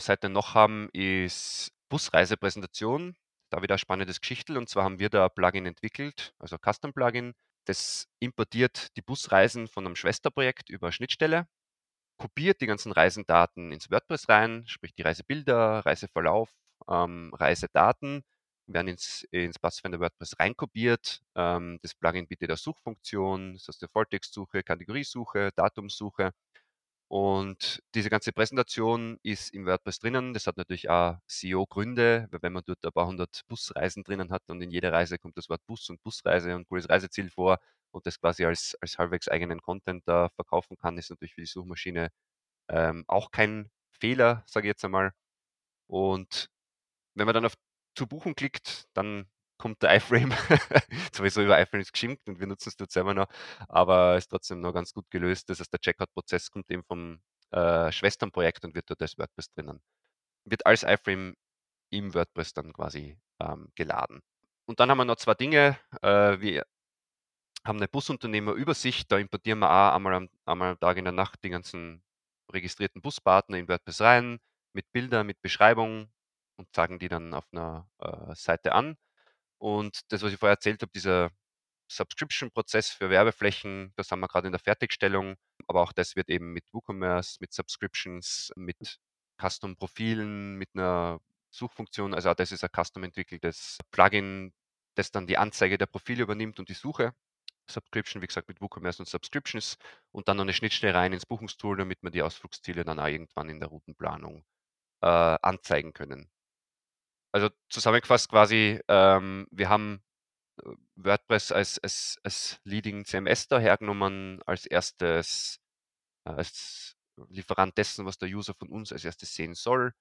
[0.00, 3.16] Seite noch haben, ist Busreisepräsentation.
[3.50, 4.56] Da wieder ein spannendes Geschichtel.
[4.56, 7.34] Und zwar haben wir da ein Plugin entwickelt, also ein Custom-Plugin.
[7.64, 11.46] Das importiert die Busreisen von einem Schwesterprojekt über Schnittstelle
[12.20, 16.50] kopiert die ganzen Reisendaten ins WordPress rein, sprich die Reisebilder, Reiseverlauf,
[16.88, 18.22] ähm, Reisedaten
[18.72, 21.22] werden ins, ins Passfinder WordPress reinkopiert.
[21.34, 26.32] Ähm, das Plugin bietet eine Suchfunktion, das heißt eine Volltextsuche, Kategoriesuche, Datumsuche.
[27.08, 30.32] Und diese ganze Präsentation ist im WordPress drinnen.
[30.32, 34.42] Das hat natürlich auch SEO-Gründe, weil wenn man dort ein paar hundert Busreisen drinnen hat
[34.48, 37.58] und in jeder Reise kommt das Wort Bus und Busreise und cooles Reiseziel vor
[37.90, 41.46] und das quasi als, als halbwegs eigenen Content da verkaufen kann, ist natürlich für die
[41.48, 42.10] Suchmaschine
[42.68, 45.12] ähm, auch kein Fehler, sage ich jetzt einmal.
[45.88, 46.48] Und
[47.14, 47.54] wenn man dann auf
[47.94, 49.26] zu buchen klickt, dann
[49.58, 50.32] kommt der iFrame,
[51.12, 53.28] sowieso über iFrames geschimpft und wir nutzen es dort selber noch,
[53.68, 55.50] aber ist trotzdem noch ganz gut gelöst.
[55.50, 57.20] Das heißt, der Checkout-Prozess kommt eben vom
[57.50, 59.80] äh, Schwesternprojekt und wird dort als WordPress drinnen.
[60.44, 61.34] Wird als iFrame
[61.90, 64.20] im WordPress dann quasi ähm, geladen.
[64.66, 65.78] Und dann haben wir noch zwei Dinge.
[66.02, 66.64] Äh, wir
[67.64, 71.44] haben eine Busunternehmerübersicht, da importieren wir auch einmal am, einmal am Tag in der Nacht
[71.44, 72.02] die ganzen
[72.52, 74.38] registrierten Buspartner in WordPress rein,
[74.72, 76.10] mit Bildern, mit Beschreibung
[76.60, 78.96] und zeigen die dann auf einer äh, Seite an.
[79.58, 81.30] Und das, was ich vorher erzählt habe, dieser
[81.88, 85.36] Subscription-Prozess für Werbeflächen, das haben wir gerade in der Fertigstellung,
[85.66, 89.00] aber auch das wird eben mit WooCommerce, mit Subscriptions, mit
[89.40, 94.52] Custom-Profilen, mit einer Suchfunktion, also auch das ist ein custom entwickeltes Plugin,
[94.94, 97.12] das dann die Anzeige der Profile übernimmt und die Suche.
[97.68, 99.76] Subscription, wie gesagt, mit WooCommerce und Subscriptions
[100.12, 103.48] und dann noch eine Schnittstelle rein ins Buchungstool, damit wir die Ausflugsziele dann auch irgendwann
[103.48, 104.44] in der Routenplanung
[105.02, 106.30] äh, anzeigen können.
[107.32, 110.02] Also zusammengefasst quasi, ähm, wir haben
[110.62, 115.60] äh, WordPress als, als, als Leading CMS da hergenommen, als erstes,
[116.26, 116.96] äh, als
[117.28, 119.92] Lieferant dessen, was der User von uns als erstes sehen soll,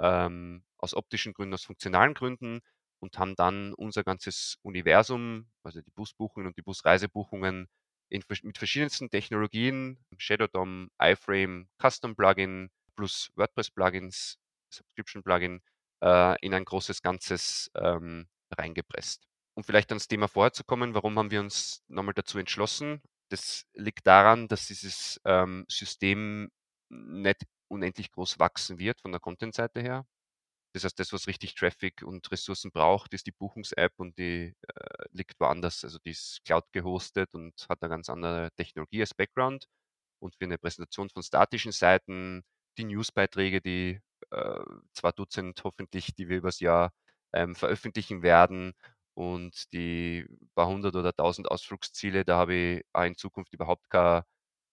[0.00, 2.60] ähm, aus optischen Gründen, aus funktionalen Gründen
[3.00, 7.68] und haben dann unser ganzes Universum, also die Busbuchungen und die Busreisebuchungen
[8.08, 14.38] in, mit verschiedensten Technologien, Shadow DOM, iFrame, Custom Plugin plus WordPress Plugins,
[14.70, 15.62] Subscription Plugin,
[16.02, 19.24] äh, in ein großes Ganzes ähm, reingepresst.
[19.54, 23.02] Um vielleicht ans Thema vorher zu kommen, warum haben wir uns nochmal dazu entschlossen?
[23.30, 26.50] Das liegt daran, dass dieses ähm, System
[26.90, 30.06] nicht unendlich groß wachsen wird von der Content-Seite her.
[30.74, 35.04] Das heißt, das, was richtig Traffic und Ressourcen braucht, ist die Buchungs-App und die äh,
[35.10, 35.84] liegt woanders.
[35.84, 39.66] Also die ist Cloud gehostet und hat eine ganz andere Technologie als Background.
[40.18, 42.42] Und für eine Präsentation von statischen Seiten,
[42.78, 44.00] die Newsbeiträge, die
[44.32, 44.60] äh,
[44.94, 46.92] 2 Dutzend hoffentlich, die wir übers Jahr,
[47.34, 48.74] ähm, veröffentlichen werden
[49.14, 54.22] und die paar hundert oder tausend Ausflugsziele, da habe ich auch in Zukunft überhaupt kein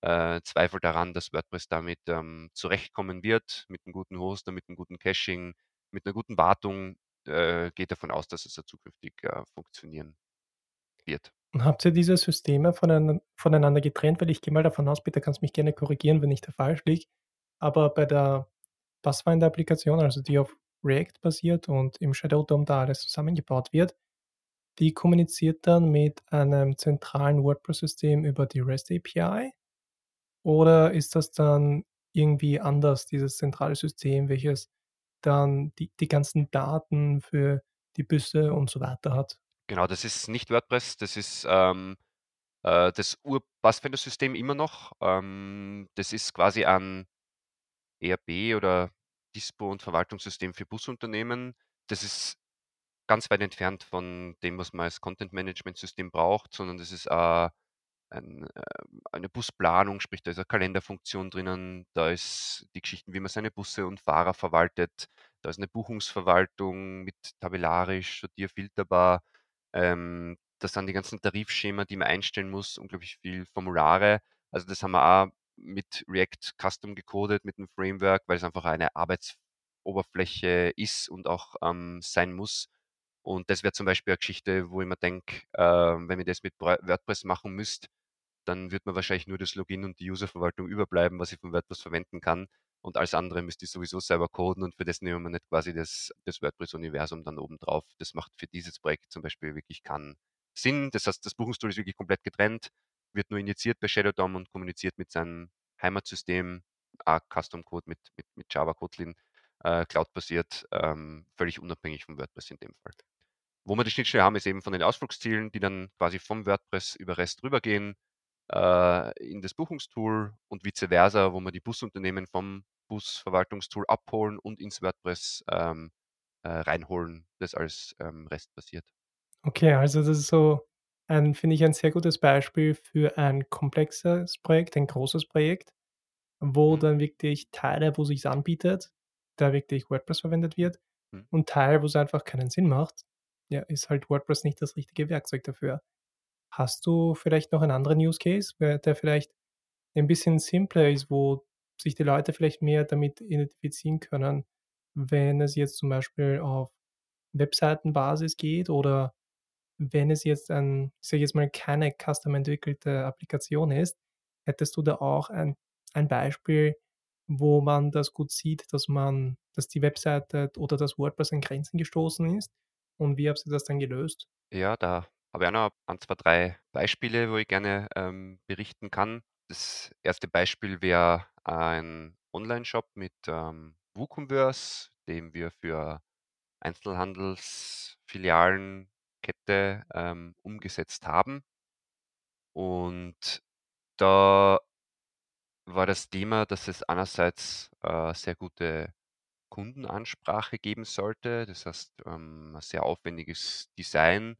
[0.01, 4.75] äh, Zweifel daran, dass WordPress damit, ähm, zurechtkommen wird, mit 'nem guten Hoster, mit 'nem
[4.77, 5.53] guten Caching,
[5.91, 6.97] mit 'ner guten Wartung.
[7.27, 10.17] Äh, gehe davon aus, dass es auch zukünftig, äh, funktionieren
[11.05, 11.31] wird.
[11.53, 14.21] Und habt ihr diese Systeme voneinander getrennt?
[14.21, 16.83] Weil ich gehe mal davon aus, bitte kannst mich gerne korrigieren, wenn ich da falsch
[16.85, 17.05] liege,
[17.59, 18.47] aber bei der
[19.01, 23.95] Pathfinder-Applikation, also die auf React basiert und im Shadow DOM da alles zusammengebaut wird,
[24.79, 29.51] die kommuniziert dann mit einem zentralen WordPress-System über die REST API?
[30.43, 31.83] Oder ist das dann
[32.13, 34.69] irgendwie anders, dieses zentrale System, welches
[35.21, 37.61] dann die die ganzen Daten für
[37.97, 39.37] die Busse und so weiter hat?
[39.67, 41.97] Genau, das ist nicht WordPress, das ist, ähm,
[42.63, 44.93] äh, das Ur-Pathfinder-System immer noch.
[45.01, 47.07] Ähm, das ist quasi ein
[48.01, 48.91] ERP oder
[49.35, 51.55] Dispo und Verwaltungssystem für Busunternehmen.
[51.87, 52.37] Das ist
[53.07, 57.49] ganz weit entfernt von dem, was man als Content-Management-System braucht, sondern das ist, äh,
[58.11, 63.19] ein, ähm eine Busplanung, sprich, da ist 'ne Kalenderfunktion drinnen, da ist die Geschichten, wie
[63.21, 65.07] man seine Busse und Fahrer verwaltet,
[65.43, 69.23] da ist 'ne Buchungsverwaltung mit tabellarisch, sortier filterbar.
[69.73, 74.21] Ähm, da sind die ganzen Tarifschema, die man einstellen muss, unglaublich viel Formulare.
[74.51, 75.29] Also, das haben wir auch
[75.61, 81.99] mit React Custom gecodet, mit 'nem Framework, weil's einfach eine Arbeitsoberfläche ist und auch, ähm,
[82.01, 82.67] sein muss.
[83.23, 86.43] Und das wäre zum Beispiel 'ne Geschichte, wo ich mir denke, ähm, wenn ich das
[86.43, 87.87] mit WordPress machen müsste,
[88.45, 91.81] dann würde mir wahrscheinlich nur das Login und die Userverwaltung überbleiben, was ich von WordPress
[91.81, 92.47] verwenden kann.
[92.81, 95.73] Und alles andere müsste ich sowieso selber coden und für das nehmen wir nicht quasi
[95.73, 97.85] das das WordPress-Universum dann obendrauf.
[97.99, 100.15] Das macht für dieses Projekt zum Beispiel wirklich keinen
[100.57, 100.89] Sinn.
[100.91, 102.69] Das heißt, das Buchungstool ist wirklich komplett getrennt,
[103.13, 105.49] wird nur injiziert bei Shadow DOM und kommuniziert mit seinem
[105.81, 106.63] Heimatsystem,
[107.05, 109.15] auch Custom Code mit mit mit Java Kotlin,
[109.63, 112.93] äh, Cloud-basiert, ähm, völlig unabhängig von WordPress in dem Fall.
[113.65, 116.95] Wo wir die Schnittstelle haben, ist eben von den Ausflugszielen, die dann quasi vom WordPress
[116.95, 117.95] über REST rübergehen,
[118.51, 124.59] äh, in das Buchungstool und vice versa, wo wir die Busunternehmen vom Busverwaltungstool abholen und
[124.59, 125.91] ins WordPress, ähm,
[126.43, 128.85] äh, reinholen, das alles, ähm, REST-basiert.
[129.43, 130.68] Okay, also das ist so
[131.09, 135.73] ein finde ich, ein sehr gutes Beispiel für ein komplexes Projekt, ein großes Projekt,
[136.41, 136.77] wo Mhm.
[136.77, 138.91] dann wirklich Teile, wo sich's anbietet,
[139.37, 140.79] da wirklich WordPress verwendet wird
[141.11, 141.25] Mhm.
[141.31, 143.05] und Teil, wo's einfach keinen Sinn macht,
[143.51, 145.83] ja, ist halt WordPress nicht das richtige Werkzeug dafür.
[146.53, 149.31] Hast du vielleicht noch einen anderen Use Case, der vielleicht
[149.95, 151.45] ein bisschen simpler ist, wo
[151.81, 154.45] sich die Leute vielleicht mehr damit identifizieren können,
[154.95, 156.71] wenn es jetzt zum Beispiel auf
[157.33, 159.15] Webseitenbasis geht oder
[159.79, 163.99] wenn es jetzt ein ich sage jetzt mal, keine custom entwickelte Applikation ist.
[164.45, 165.57] Hättest du da auch ein
[165.93, 166.77] ein Beispiel,
[167.27, 171.77] wo man das gut sieht, dass man dass die Webseite oder das WordPress an Grenzen
[171.79, 172.51] gestoßen ist
[172.97, 174.27] und wie habt ihr das dann gelöst?
[174.51, 178.89] Ja, da habe ich auch noch 1, 2, 3 Beispiele, wo ich gerne, ähm, berichten
[178.89, 179.21] kann.
[179.47, 180.27] Das 1.
[180.27, 186.01] Beispiel wäre ein Onlineshop mit, ähm, WooCommerce, den wir für
[186.61, 188.89] Einzelhandelsfilialen
[189.21, 191.43] Kette, ähm, umgesetzt haben.
[192.55, 193.41] Und
[193.97, 194.59] da
[195.67, 198.93] war das Thema, dass es einerseits, äh, sehr gute
[199.49, 201.45] Kundenansprache geben sollte.
[201.47, 204.37] Das heißt, ähm, 'n sehr aufwendiges Design,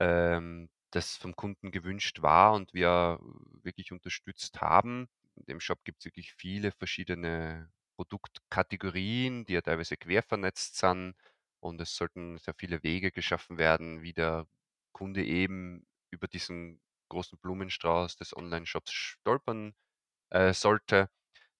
[0.00, 3.20] ähm, das vom Kunden gewünscht war und wir
[3.64, 5.08] wirklich unterstützt haben.
[5.36, 11.14] In dem Shop gibt's wirklich viele verschiedene Produktkategorien, die ja teilweise quer vernetzt sind
[11.60, 14.46] und es sollten sehr viele Wege geschaffen werden, wie der
[14.92, 16.80] Kunde eben über diesen
[17.10, 19.74] großen Blumenstrauß des Onlineshops stolpern,
[20.30, 21.10] äh, sollte.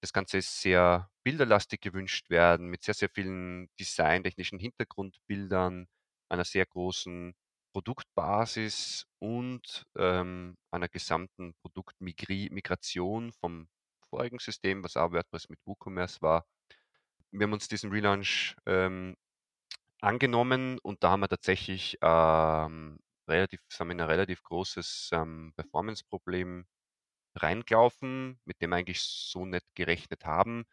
[0.01, 5.89] Das Ganze ist sehr bilderlastig gewünscht werden mit sehr, sehr vielen designtechnischen Hintergrundbildern,
[6.31, 7.35] einer sehr großen
[7.73, 13.69] Produktbasis und, ähm, einer gesamten Produktmigri Migration vom
[14.11, 16.47] vorigen System, was auch WordPress mit WooCommerce war.
[17.33, 19.17] Wir haben uns diesen Relaunch, ähm,
[20.03, 22.99] angenommen und da haben wir tatsächlich, ähm,
[23.29, 26.67] relativ wir in 'n relativ großes, ähm, Performance-Problem
[27.37, 30.65] reingelaufen, mit dem wir eigentlich so nicht gerechnet haben.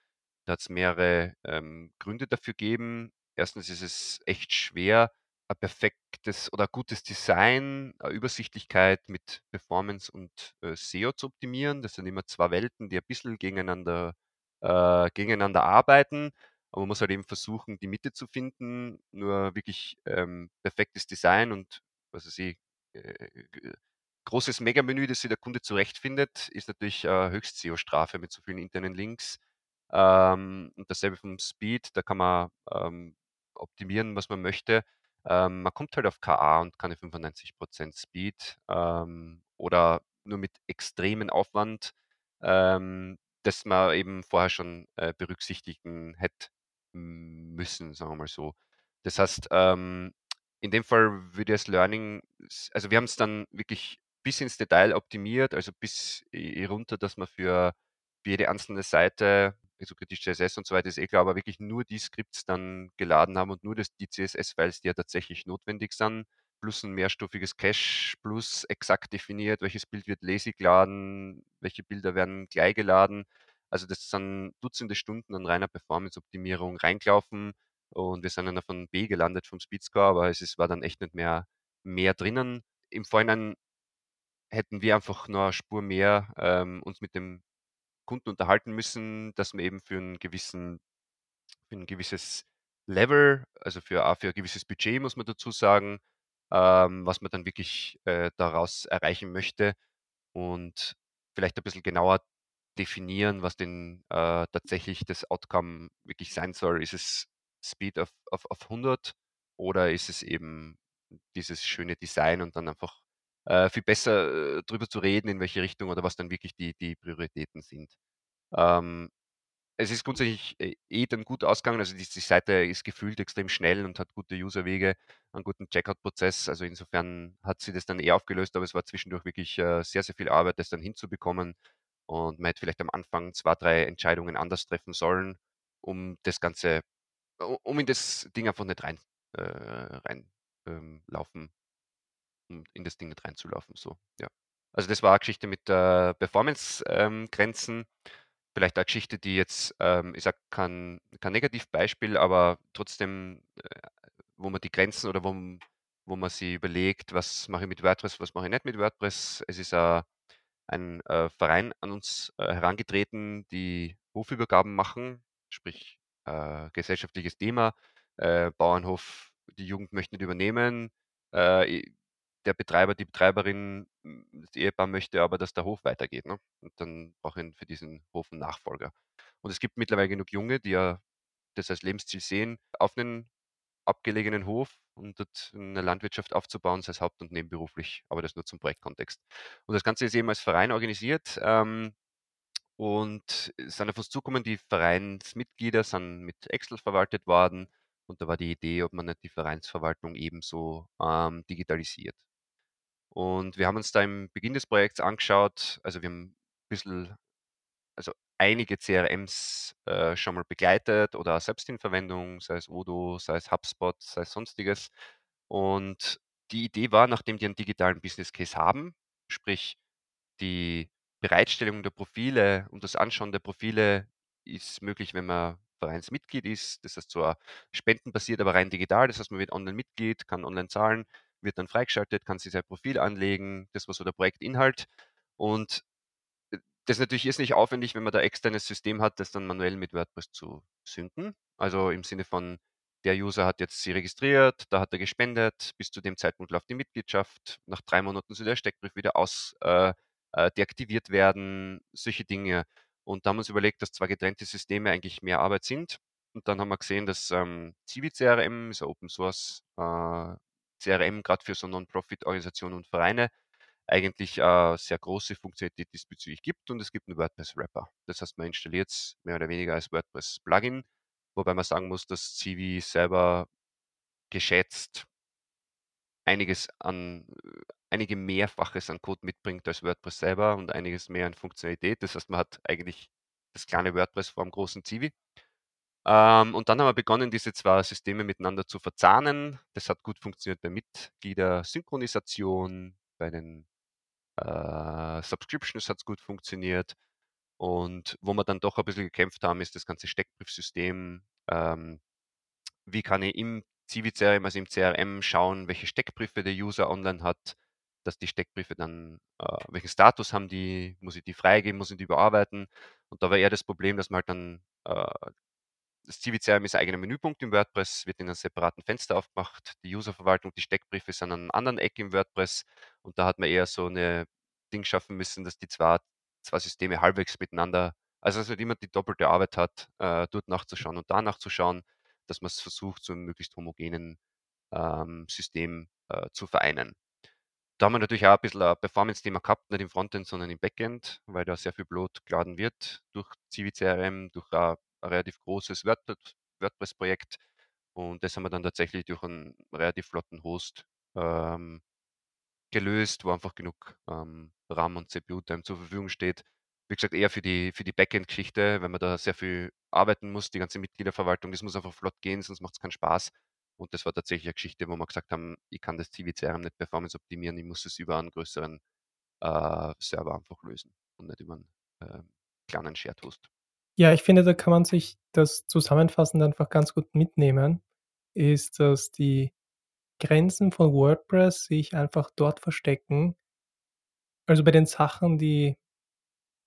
[0.45, 3.13] Da hat's mehrere, ähm, Gründe dafür gegeben.
[3.37, 3.69] 1.
[3.69, 5.11] ist es echt schwer,
[5.49, 10.31] ein perfektes oder gutes Design, a Übersichtlichkeit mit Performance und,
[10.63, 11.81] äh, SEO zu optimieren.
[11.83, 14.15] Das sind immer 2 Welten, die ein bisschen gegeneinander
[14.61, 16.31] äh, gegeneinander arbeiten.
[16.71, 18.99] Aber man muss halt eben versuchen, die Mitte zu finden.
[19.11, 22.57] Nur wirklich, ähm, perfektes Design und, was weiß ich,
[22.93, 23.29] äh,
[24.25, 28.57] großes Megamenü, das sich der Kunde zurechtfindet, ist natürlich, äh, höchst SEO-Strafe mit so vielen
[28.59, 29.39] internen Links.
[29.91, 33.15] Ähm, und dasselbe vom Speed, da kann man ähm,
[33.55, 34.83] optimieren, was man möchte.
[35.25, 41.29] Ähm, man kommt halt auf KA und keine 95% Speed ähm, oder nur mit extremen
[41.29, 41.91] Aufwand,
[42.41, 46.49] ähm, das man eben vorher schon äh, berücksichtigen hätte
[46.97, 48.53] müssen, sagen wir mal so.
[49.03, 50.13] Das heißt, ähm,
[50.61, 52.21] in dem Fall würde das Learning,
[52.73, 56.25] also wir haben es dann wirklich bis ins Detail optimiert, also bis
[56.69, 57.73] runter, dass man für,
[58.25, 61.83] jede einzelne Seite, also kritisch CSS und so weiter, ist eh klar, aber wirklich nur
[61.83, 66.25] die Skripts dann geladen haben und nur das, die CSS-Files, die ja tatsächlich notwendig sind,
[66.61, 72.47] plus ein mehrstufiges Cache, plus exakt definiert, welches Bild wird lässig geladen, welche Bilder werden
[72.49, 73.25] gleich geladen.
[73.69, 77.53] Also das sind Dutzende Stunden an reiner Performance-Optimierung reingelaufen
[77.89, 81.01] und wir sind dann einem B gelandet vom Speedscore, aber es ist, war dann echt
[81.01, 81.45] nicht mehr
[81.83, 82.63] mehr drinnen.
[82.89, 83.55] Im Vorhinein
[84.49, 87.43] hätten wir einfach noch eine Spur mehr ähm, uns mit dem
[88.05, 90.79] Kunden unterhalten müssen, dass wir eben für einen gewissen
[91.69, 92.43] für ein gewisses
[92.87, 95.99] Level, also für für ein gewisses Budget, muss man dazu sagen,
[96.51, 99.73] ähm, was man dann wirklich, äh, daraus erreichen möchte
[100.33, 100.95] und
[101.35, 102.21] vielleicht ein bisschen genauer
[102.77, 106.83] definieren, was denn, äh, tatsächlich das Outcome wirklich sein soll.
[106.83, 107.27] Ist es
[107.65, 109.13] Speed auf auf auf 100
[109.57, 110.77] oder ist es eben
[111.35, 113.01] dieses schöne Design und dann einfach,
[113.45, 116.73] äh, viel besser, äh, drüber zu reden, in welche Richtung oder was dann wirklich die
[116.79, 117.93] die Prioritäten sind.
[118.55, 119.09] Ähm,
[119.77, 121.79] es ist grundsätzlich äh, eh dann gut ausgegangen.
[121.79, 124.95] Also die, die Seite ist gefühlt extrem schnell und hat gute Userwege,
[125.33, 126.49] einen guten Checkout-Prozess.
[126.49, 130.03] Also insofern hat sie das dann eher aufgelöst, aber es war zwischendurch wirklich äh, sehr,
[130.03, 131.53] sehr viel Arbeit, das dann hinzubekommen.
[132.09, 135.37] Und man hätte vielleicht am Anfang zwei, drei Entscheidungen anders treffen sollen,
[135.81, 136.81] um das Ganze,
[137.63, 138.99] um in das Ding einfach nicht rein,
[139.37, 140.29] äh, rein
[140.67, 141.51] ähm, laufen,
[142.49, 143.75] um in das Ding nicht reinzulaufen.
[143.75, 144.27] So, ja.
[144.73, 147.85] Also das war eine Geschichte mit äh, Performance-Grenzen.
[148.55, 153.81] Vielleicht eine Geschichte, die jetzt, ähm, ich sage kein, kein Negativbeispiel, aber trotzdem, äh,
[154.37, 155.35] wo man die Grenzen oder wo,
[156.05, 159.43] wo man sich überlegt, was mache ich mit WordPress, was mache ich nicht mit WordPress.
[159.47, 160.01] Es ist äh,
[160.67, 167.73] ein äh, Verein an uns äh, herangetreten, die Hofübergaben machen, sprich äh, gesellschaftliches Thema,
[168.17, 170.91] äh, Bauernhof, die Jugend möchte nicht übernehmen,
[171.31, 171.83] äh,
[172.45, 176.25] der Betreiber, die Betreiberin, das Ehepaar möchte aber, dass der Hof weitergeht.
[176.25, 176.39] Ne?
[176.61, 178.93] Und dann brauche ich für diesen Hof einen Nachfolger.
[179.41, 181.01] Und es gibt mittlerweile genug Junge, die ja
[181.55, 183.29] das als Lebensziel sehen, auf einen
[183.87, 188.45] abgelegenen Hof und dort eine Landwirtschaft aufzubauen, sei es haupt- und nebenberuflich, aber das nur
[188.45, 189.21] zum Projektkontext.
[189.65, 191.93] Und das Ganze ist eben als Verein organisiert ähm,
[192.77, 197.67] und sind auf uns zukommen, die Vereinsmitglieder sind mit Excel verwaltet worden
[198.07, 202.15] und da war die Idee, ob man nicht die Vereinsverwaltung ebenso ähm, digitalisiert.
[203.09, 206.35] Und wir haben uns da im Beginn des Projekts angeschaut, also wir haben ein
[206.69, 207.17] bisschen
[207.97, 213.37] also einige CRMs äh, schon mal begleitet oder selbst in Verwendung, sei es Odoo, sei
[213.37, 214.89] es HubSpot, sei es sonstiges.
[215.49, 216.19] Und
[216.51, 218.95] die Idee war, nachdem die einen digitalen Business Case haben,
[219.29, 219.77] sprich
[220.41, 220.89] die
[221.21, 224.07] Bereitstellung der Profile und das Anschauen der Profile
[224.45, 226.83] ist möglich, wenn man Vereinsmitglied ist.
[226.85, 227.37] Das heißt zwar
[227.71, 229.07] spendenbasiert, aber rein digital.
[229.07, 231.05] Das heißt, man wird online Mitglied, kann online zahlen,
[231.41, 233.69] wird dann freigeschaltet, kann sich sein Profil anlegen.
[233.73, 234.85] Das war so der Projektinhalt.
[235.37, 235.83] Und
[236.87, 239.93] das natürlich ist nicht aufwendig, wenn man da externes System hat, das dann manuell mit
[239.93, 241.35] WordPress zu synken.
[241.57, 242.59] Also im Sinne von,
[243.03, 246.69] der User hat jetzt sie registriert, da hat er gespendet, bis zu dem Zeitpunkt läuft
[246.69, 249.93] die Mitgliedschaft, nach drei Monaten soll der Steckbrief wieder aus äh,
[250.33, 252.65] äh, deaktiviert werden, solche Dinge.
[253.05, 255.99] Und da haben wir uns überlegt, dass zwei getrennte Systeme eigentlich mehr Arbeit sind.
[256.33, 260.35] Und dann haben wir gesehen, dass ähm, Civi CRM ist ein Open Source äh,
[260.81, 263.29] CRM, gerade für so Non-Profit-Organisationen und Vereine,
[263.87, 267.89] eigentlich äh, sehr große Funktionalität diesbezüglich gibt und es gibt einen WordPress-Wrapper.
[268.07, 270.83] Das heißt, man installiert es mehr oder weniger als WordPress-Plugin,
[271.35, 273.47] wobei man sagen muss, dass Civi selber
[274.31, 275.05] geschätzt
[276.25, 281.33] einiges an, äh, einige Mehrfaches an Code mitbringt als WordPress selber und einiges mehr an
[281.33, 282.03] Funktionalität.
[282.03, 283.09] Das heißt, man hat eigentlich
[283.53, 285.11] das kleine WordPress vor dem großen Civi.
[286.05, 289.59] Ähm, und dann haben wir begonnen, diese zwei Systeme miteinander zu verzahnen.
[289.73, 293.67] Das hat gut funktioniert bei Mitglieder-Synchronisation, bei den
[294.37, 296.95] äh, Subscriptions hat es gut funktioniert.
[297.57, 301.23] Und wo wir dann doch ein bisschen gekämpft haben, ist das ganze Steckbriefsystem.
[301.49, 302.01] Ähm,
[302.85, 307.57] wie kann ich im Civi-CRM, also im CRM, schauen, welche Steckbriefe der User online hat,
[308.03, 311.97] dass die Steckbriefe dann, äh, welchen Status haben die, muss ich die freigeben, muss ich
[311.97, 312.67] die überarbeiten.
[313.09, 315.31] Und da war eher das Problem, dass man halt dann äh,
[316.07, 319.73] das CiviCRM ist ein eigener Menüpunkt im WordPress, wird in einem separaten Fenster aufgemacht.
[319.83, 322.63] Die Userverwaltung, die Steckbriefe sind an einer anderen Ecke im WordPress.
[323.01, 324.25] Und da hat man eher so eine
[324.73, 325.97] Ding schaffen müssen, dass die zwei,
[326.43, 330.97] zwei Systeme halbwegs miteinander Also, dass man immer die doppelte Arbeit hat, äh, dort nachzuschauen
[330.97, 331.83] und da nachzuschauen,
[332.27, 334.17] dass man es versucht, zu einem möglichst homogenen,
[334.71, 336.95] ähm, System, äh, zu vereinen.
[337.79, 340.59] Da haben wir natürlich auch ein bisschen ein Performance-Thema gehabt, nicht im Frontend, sondern im
[340.59, 345.85] Backend, weil da sehr viel Bloat geladen wird durch Civi CRM, durch ein relativ großes
[345.85, 347.37] WordPress-Projekt.
[347.93, 350.85] Und das haben wir dann tatsächlich durch einen relativ flotten Host
[351.15, 351.81] ähm,
[352.71, 356.43] gelöst, wo einfach genug ähm, RAM und CPU-Time zur Verfügung steht.
[356.89, 360.51] Wie gesagt, eher für die, für die Backend-Geschichte, wenn man da sehr viel arbeiten muss,
[360.51, 363.31] die ganze Mitgliederverwaltung, das muss einfach flott gehen, sonst macht es keinen Spaß.
[363.77, 366.77] Und das war tatsächlich eine Geschichte, wo wir gesagt haben, ich kann das CVCRM nicht
[366.77, 368.79] performance optimieren, ich muss es über einen größeren
[369.41, 371.69] äh, Server einfach lösen und nicht über einen
[372.01, 372.23] äh,
[372.67, 373.49] kleinen Shared Host.
[373.99, 377.81] Ja, ich finde, da kann man sich das zusammenfassend einfach ganz gut mitnehmen,
[378.35, 379.51] ist, dass die
[380.19, 383.35] Grenzen von WordPress sich einfach dort verstecken
[384.47, 385.77] also bei den Sachen, die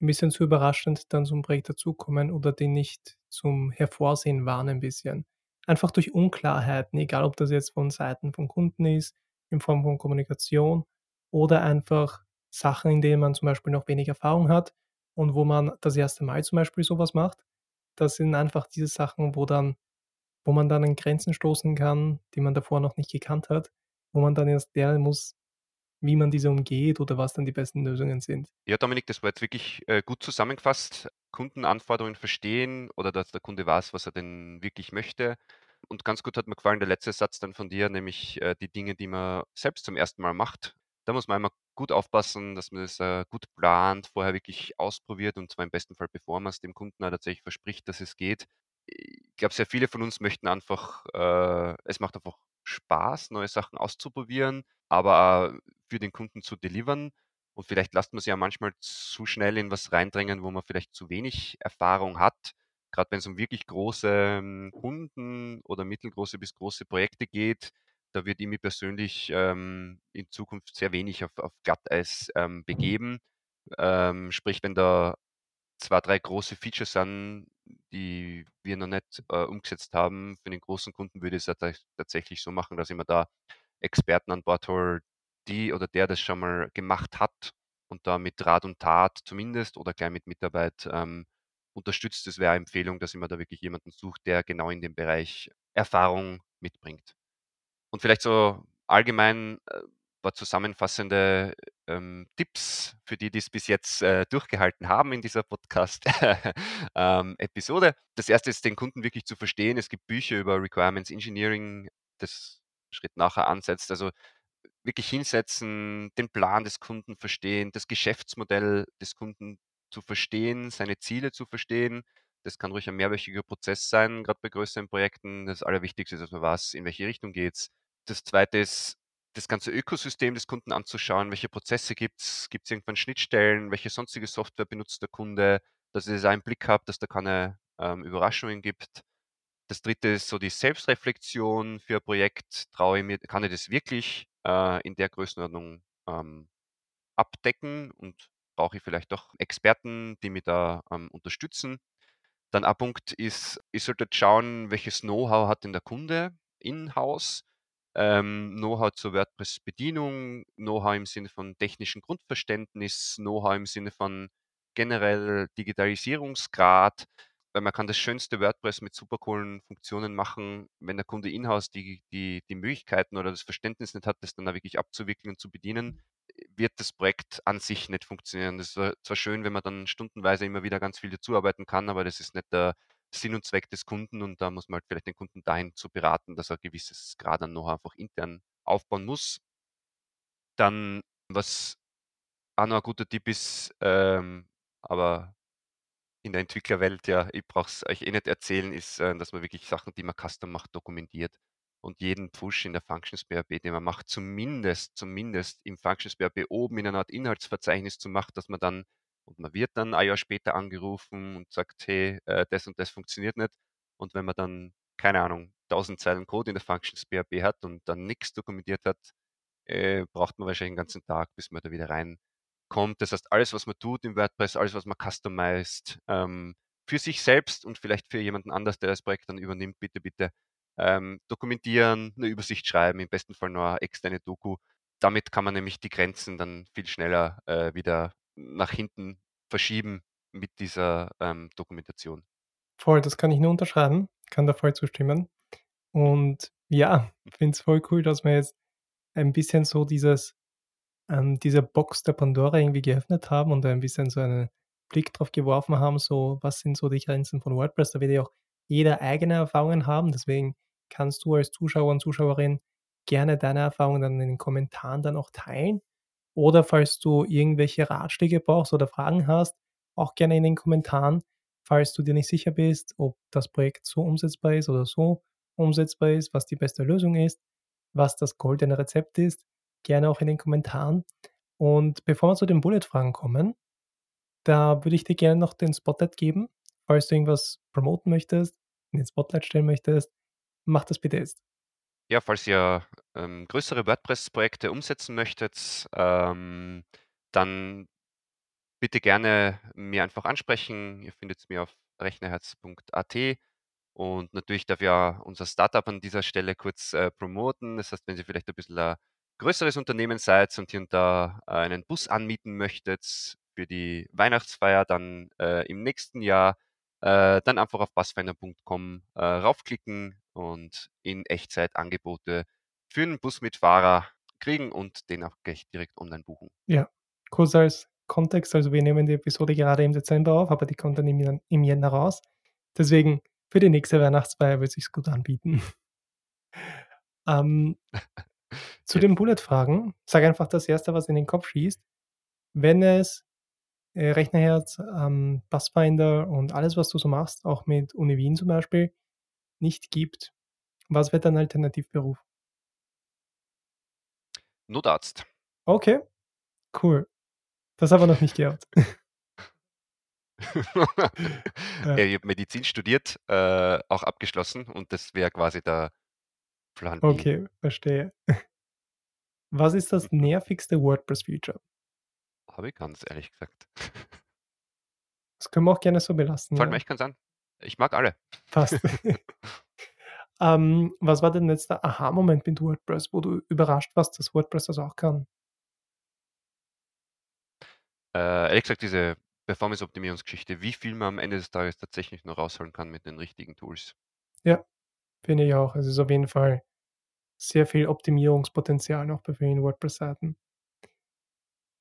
[0.02, 4.80] ein bisschen zu überraschend dann zum Projekt dazukommen oder die nicht zum Hervorsehen waren ein
[4.80, 5.26] bisschen.
[5.66, 9.16] Einfach durch Unklarheiten, egal ob das jetzt von Seiten von Kunden ist,
[9.50, 10.84] in Form von Kommunikation
[11.32, 14.74] oder einfach Sachen, in denen man zum Beispiel noch wenig Erfahrung hat
[15.14, 17.44] und wo man das erste Mal zum Beispiel sowas macht.
[17.96, 19.76] Das sind einfach diese Sachen, wo dann
[20.44, 23.70] wo man dann an Grenzen stoßen kann, die man davor noch nicht gekannt hat,
[24.12, 25.36] wo man dann erst lernen muss,
[26.00, 28.48] wie man diese umgeht oder was dann die besten Lösungen sind.
[28.66, 31.08] Ja, Dominik, das war jetzt wirklich äh, gut zusammengefasst.
[31.30, 35.36] Kundenanforderungen verstehen oder dass der Kunde weiß, was er denn wirklich möchte.
[35.88, 38.68] Und ganz gut hat mir gefallen der letzte Satz dann von dir, nämlich äh, die
[38.68, 40.74] Dinge, die man selbst zum ersten Mal macht.
[41.06, 45.36] Da muss man einmal gut aufpassen, dass man das äh, gut plant, vorher wirklich ausprobiert
[45.38, 48.16] und zwar im besten Fall, bevor man es dem Kunden auch tatsächlich verspricht, dass es
[48.16, 48.46] geht.
[48.86, 53.78] Ich glaube, sehr viele von uns möchten einfach, äh, es macht einfach Spaß, neue Sachen
[53.78, 57.10] auszuprobieren, aber für den Kunden zu delivern.
[57.54, 60.94] Und vielleicht lässt man sich ja manchmal zu schnell in was reindrängen, wo man vielleicht
[60.94, 62.52] zu wenig Erfahrung hat.
[62.92, 67.70] Gerade wenn es um wirklich große ähm, Kunden oder mittelgroße bis große Projekte geht,
[68.12, 73.18] da ich mich persönlich ähm, in Zukunft sehr wenig auf, auf Glatteis ähm, begeben.
[73.78, 75.16] Ähm, sprich, wenn da
[75.78, 77.46] zwei, drei große Features sind,
[77.92, 81.56] die wir noch nicht äh, umgesetzt haben, für den großen Kunden würde ich es
[81.96, 83.28] tatsächlich so machen, dass ich mir da
[83.80, 85.00] Experten an Bord hole,
[85.48, 87.52] die oder der das schon mal gemacht hat
[87.90, 91.26] und da mit Rat und Tat zumindest oder gleich mit Mitarbeit ähm,
[91.74, 92.26] unterstützt.
[92.26, 94.94] Das wäre eine Empfehlung, dass ich mir da wirklich jemanden sucht, der genau in dem
[94.94, 97.16] Bereich Erfahrung mitbringt.
[97.90, 99.80] Und vielleicht so allgemein äh,
[100.20, 101.54] paar zusammenfassende
[101.86, 106.94] ähm, Tipps für die, die es bis jetzt äh, durchgehalten haben in dieser Podcast-Episode.
[107.88, 109.78] ähm, das erste ist, den Kunden wirklich zu verstehen.
[109.78, 111.88] Es gibt Bücher über Requirements Engineering,
[112.18, 112.60] das
[112.90, 113.90] Schritt nachher ansetzt.
[113.90, 114.10] Also
[114.84, 119.58] wirklich hinsetzen, den Plan des Kunden verstehen, das Geschäftsmodell des Kunden
[119.90, 122.02] zu verstehen, seine Ziele zu verstehen.
[122.44, 125.46] Das kann ruhig ein mehrwöchiger Prozess sein, gerade bei größeren Projekten.
[125.46, 127.70] Das Allerwichtigste ist, dass man weiß, in welche Richtung geht es.
[128.06, 128.96] Das zweite ist,
[129.34, 131.30] das ganze Ökosystem des Kunden anzuschauen.
[131.30, 132.48] Welche Prozesse gibt es?
[132.50, 133.70] Gibt es irgendwann Schnittstellen?
[133.70, 135.60] Welche sonstige Software benutzt der Kunde?
[135.92, 139.02] Dass ich das auch im Blick habe, dass da keine ähm, Überraschungen gibt.
[139.68, 142.72] Das dritte ist so die Selbstreflexion für ein Projekt.
[142.72, 146.48] Traue ich mir, kann ich das wirklich äh, in der Größenordnung ähm,
[147.16, 151.78] abdecken und brauche ich vielleicht doch Experten, die mich da ähm, unterstützen.
[152.52, 157.44] Dann ein Punkt ist, ich sollte schauen, welches Know-how hat denn der Kunde in-house
[157.94, 164.28] ähm, Know-how zur WordPress-Bedienung, Know-how im Sinne von technischem Grundverständnis, Know-how im Sinne von
[164.74, 167.04] generell Digitalisierungsgrad,
[167.52, 171.70] weil man kann das schönste WordPress mit super coolen Funktionen machen, wenn der Kunde in-house
[171.70, 175.40] die, die, die Möglichkeiten oder das Verständnis nicht hat, das dann auch wirklich abzuwickeln und
[175.40, 176.00] zu bedienen,
[176.56, 178.58] wird das Projekt an sich nicht funktionieren.
[178.58, 182.04] Das ist zwar schön, wenn man dann stundenweise immer wieder ganz viel dazuarbeiten kann, aber
[182.04, 182.74] das ist nicht der,
[183.14, 185.88] Sinn und Zweck des Kunden und da muss man halt vielleicht den Kunden dahin zu
[185.90, 189.40] beraten, dass er ein gewisses Grad an Know-how einfach intern aufbauen muss.
[190.58, 191.76] Dann, was
[192.56, 194.48] auch noch ein guter Tipp ist, ähm,
[194.82, 195.34] aber
[196.22, 199.42] in der Entwicklerwelt, ja, ich brauche es euch eh nicht erzählen, ist, äh, dass man
[199.42, 201.34] wirklich Sachen, die man custom macht, dokumentiert
[201.82, 206.44] und jeden Push in der Functions BRB, den man macht, zumindest, zumindest im Functions BRB
[206.50, 208.84] oben in einer Art Inhaltsverzeichnis zu machen, dass man dann
[209.30, 212.90] und man wird dann ein Jahr später angerufen und sagt, hey, äh, das und das
[212.90, 213.52] funktioniert nicht.
[213.98, 217.82] Und wenn man dann, keine Ahnung, 1000 Zeilen Code in der Functions BRB hat und
[217.86, 218.98] dann nichts dokumentiert hat,
[219.66, 223.00] äh, braucht man wahrscheinlich den ganzen Tag, bis man da wieder reinkommt.
[223.00, 226.54] Das heißt, alles, was man tut im WordPress, alles, was man customized, ähm,
[226.88, 230.30] für sich selbst und vielleicht für jemanden anders, der das Projekt dann übernimmt, bitte, bitte
[230.78, 234.56] ähm, dokumentieren, eine Übersicht schreiben, im besten Fall noch eine externe Doku.
[235.00, 239.20] Damit kann man nämlich die Grenzen dann viel schneller äh, wieder nach hinten
[239.50, 240.02] verschieben
[240.32, 242.24] mit dieser, ähm, Dokumentation.
[242.78, 245.28] Voll, das kann ich nur unterschreiben, kann da voll zustimmen.
[245.92, 248.54] Und ja, finde es voll cool, dass wir jetzt
[249.14, 250.34] ein bisschen so dieses
[251.10, 254.48] ähm, diese Box der Pandora irgendwie geöffnet haben und ein bisschen so einen
[254.88, 257.92] Blick drauf geworfen haben, so was sind so die Grenzen von WordPress.
[257.92, 258.32] Da wird ja auch
[258.68, 260.12] jeder eigene Erfahrungen haben.
[260.12, 260.54] Deswegen
[260.90, 262.60] kannst du als Zuschauer und Zuschauerin
[263.06, 265.80] gerne deine Erfahrungen dann in den Kommentaren dann auch teilen.
[266.34, 269.56] Oder falls du irgendwelche Ratschläge brauchst oder Fragen hast,
[269.96, 271.22] auch gerne in den Kommentaren.
[271.66, 275.22] Falls du dir nicht sicher bist, ob das Projekt so umsetzbar ist oder so
[275.56, 277.40] umsetzbar ist, was die beste Lösung ist,
[277.92, 279.44] was das goldene Rezept ist,
[279.84, 281.04] gerne auch in den Kommentaren.
[281.58, 283.54] Und bevor wir zu den Bullet-Fragen kommen,
[284.44, 286.48] da würde ich dir gerne noch den Spotlight geben.
[286.86, 288.56] Falls du irgendwas promoten möchtest,
[288.92, 290.10] in den Spotlight stellen möchtest,
[290.64, 291.40] mach das bitte jetzt.
[292.10, 292.84] Ja, falls ihr
[293.14, 296.84] ähm, größere WordPress-Projekte umsetzen möchtet, ähm,
[297.32, 297.88] dann
[298.80, 301.02] bitte gerne mir einfach ansprechen.
[301.02, 303.16] Ihr findet mir auf rechnerherz.at
[303.94, 307.78] und natürlich darf ja unser Startup an dieser Stelle kurz äh, promoten.
[307.78, 308.96] Das heißt, wenn Sie vielleicht ein bisschen ein
[309.38, 315.30] größeres Unternehmen seid und hier und da einen Bus anmieten möchtet für die Weihnachtsfeier, dann
[315.40, 316.56] äh, im nächsten Jahr,
[317.02, 322.44] äh, dann einfach auf passfinder.com äh, raufklicken und in Echtzeit Angebote
[322.88, 324.06] für einen Busmitfahrer
[324.40, 326.48] kriegen und den auch gleich direkt online buchen.
[326.66, 326.90] Ja,
[327.30, 330.98] kurz als Kontext, also wir nehmen die Episode gerade im Dezember auf, aber die kommt
[330.98, 332.20] dann im, im Jänner raus.
[332.76, 333.20] Deswegen
[333.50, 335.62] für die nächste Weihnachtsfeier wird es sich gut anbieten.
[337.28, 337.76] ähm,
[338.84, 341.80] zu den Bullet-Fragen, sag einfach das Erste, was in den Kopf schießt.
[342.54, 343.24] Wenn es
[343.94, 348.48] äh, Rechnerherz, ähm, Pathfinder und alles, was du so machst, auch mit Uni Wien zum
[348.48, 348.92] Beispiel,
[349.60, 350.32] nicht gibt,
[350.88, 352.24] was wird dein Alternativberuf?
[354.66, 355.26] Notarzt.
[355.66, 356.00] Okay,
[356.82, 357.08] cool.
[357.76, 358.66] Das haben wir noch nicht gehört.
[358.76, 358.84] ja.
[361.96, 365.92] Ich habe Medizin studiert, äh, auch abgeschlossen und das wäre quasi der
[366.74, 367.06] Plan B.
[367.06, 368.12] Okay, verstehe.
[369.50, 371.60] Was ist das nervigste WordPress-Feature?
[372.52, 373.68] Habe ich ganz ehrlich gesagt.
[375.38, 376.56] Das können wir auch gerne so belassen.
[376.56, 376.70] Fällt ja.
[376.70, 377.16] mir echt ganz an.
[377.60, 378.16] Ich mag alle.
[378.50, 378.80] Passt.
[380.40, 384.66] ähm, was war denn jetzt der Aha-Moment mit WordPress, wo du überrascht warst, dass WordPress
[384.66, 385.26] das auch kann?
[388.16, 392.72] Äh, ehrlich gesagt, diese Performance-Optimierungsgeschichte, wie viel man am Ende des Tages tatsächlich noch rausholen
[392.72, 393.94] kann mit den richtigen Tools.
[394.44, 394.64] Ja,
[395.24, 395.76] finde ich auch.
[395.76, 396.62] Es ist auf jeden Fall
[397.36, 400.36] sehr viel Optimierungspotenzial noch bei vielen WordPress-Seiten.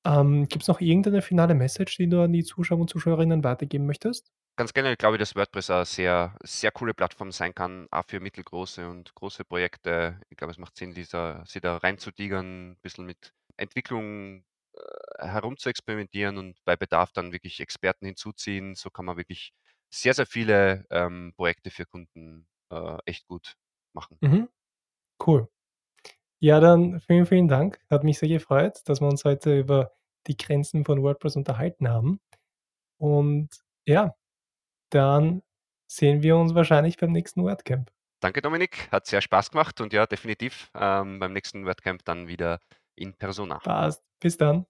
[0.06, 3.86] Ähm, Gibt es noch irgendeine finale Message, die du an die Zuschauer und Zuschauerinnen weitergeben
[3.86, 4.32] möchtest?
[4.56, 8.20] Ganz generell glaube ich, dass WordPress eine sehr, sehr coole Plattform sein kann, auch für
[8.20, 10.20] mittelgroße und große Projekte.
[10.28, 14.44] Ich glaube, es macht Sinn, dieser, sie da reinzutigern, ein bisschen mit Entwicklung
[14.74, 18.74] äh, herumzuexperimentieren und bei Bedarf dann wirklich Experten hinzuziehen.
[18.74, 19.52] So kann man wirklich
[19.90, 23.54] sehr, sehr viele ähm, Projekte für Kunden äh, echt gut
[23.94, 24.20] machen.
[24.20, 24.48] Mhm.
[25.26, 25.48] Cool.
[26.40, 27.80] Ja, dann vielen, vielen Dank.
[27.90, 29.92] Hat mich sehr gefreut, dass wir uns heute über
[30.26, 32.20] die Grenzen von WordPress unterhalten haben.
[32.98, 33.50] Und
[33.86, 34.14] ja,
[34.90, 35.42] dann
[35.90, 37.90] sehen wir uns wahrscheinlich beim nächsten WordCamp.
[38.20, 38.90] Danke, Dominik.
[38.92, 42.60] Hat sehr Spaß gemacht und ja, definitiv ähm, beim nächsten WordCamp dann wieder
[42.94, 43.58] in Persona.
[43.58, 44.02] Passt.
[44.20, 44.66] Bis dann.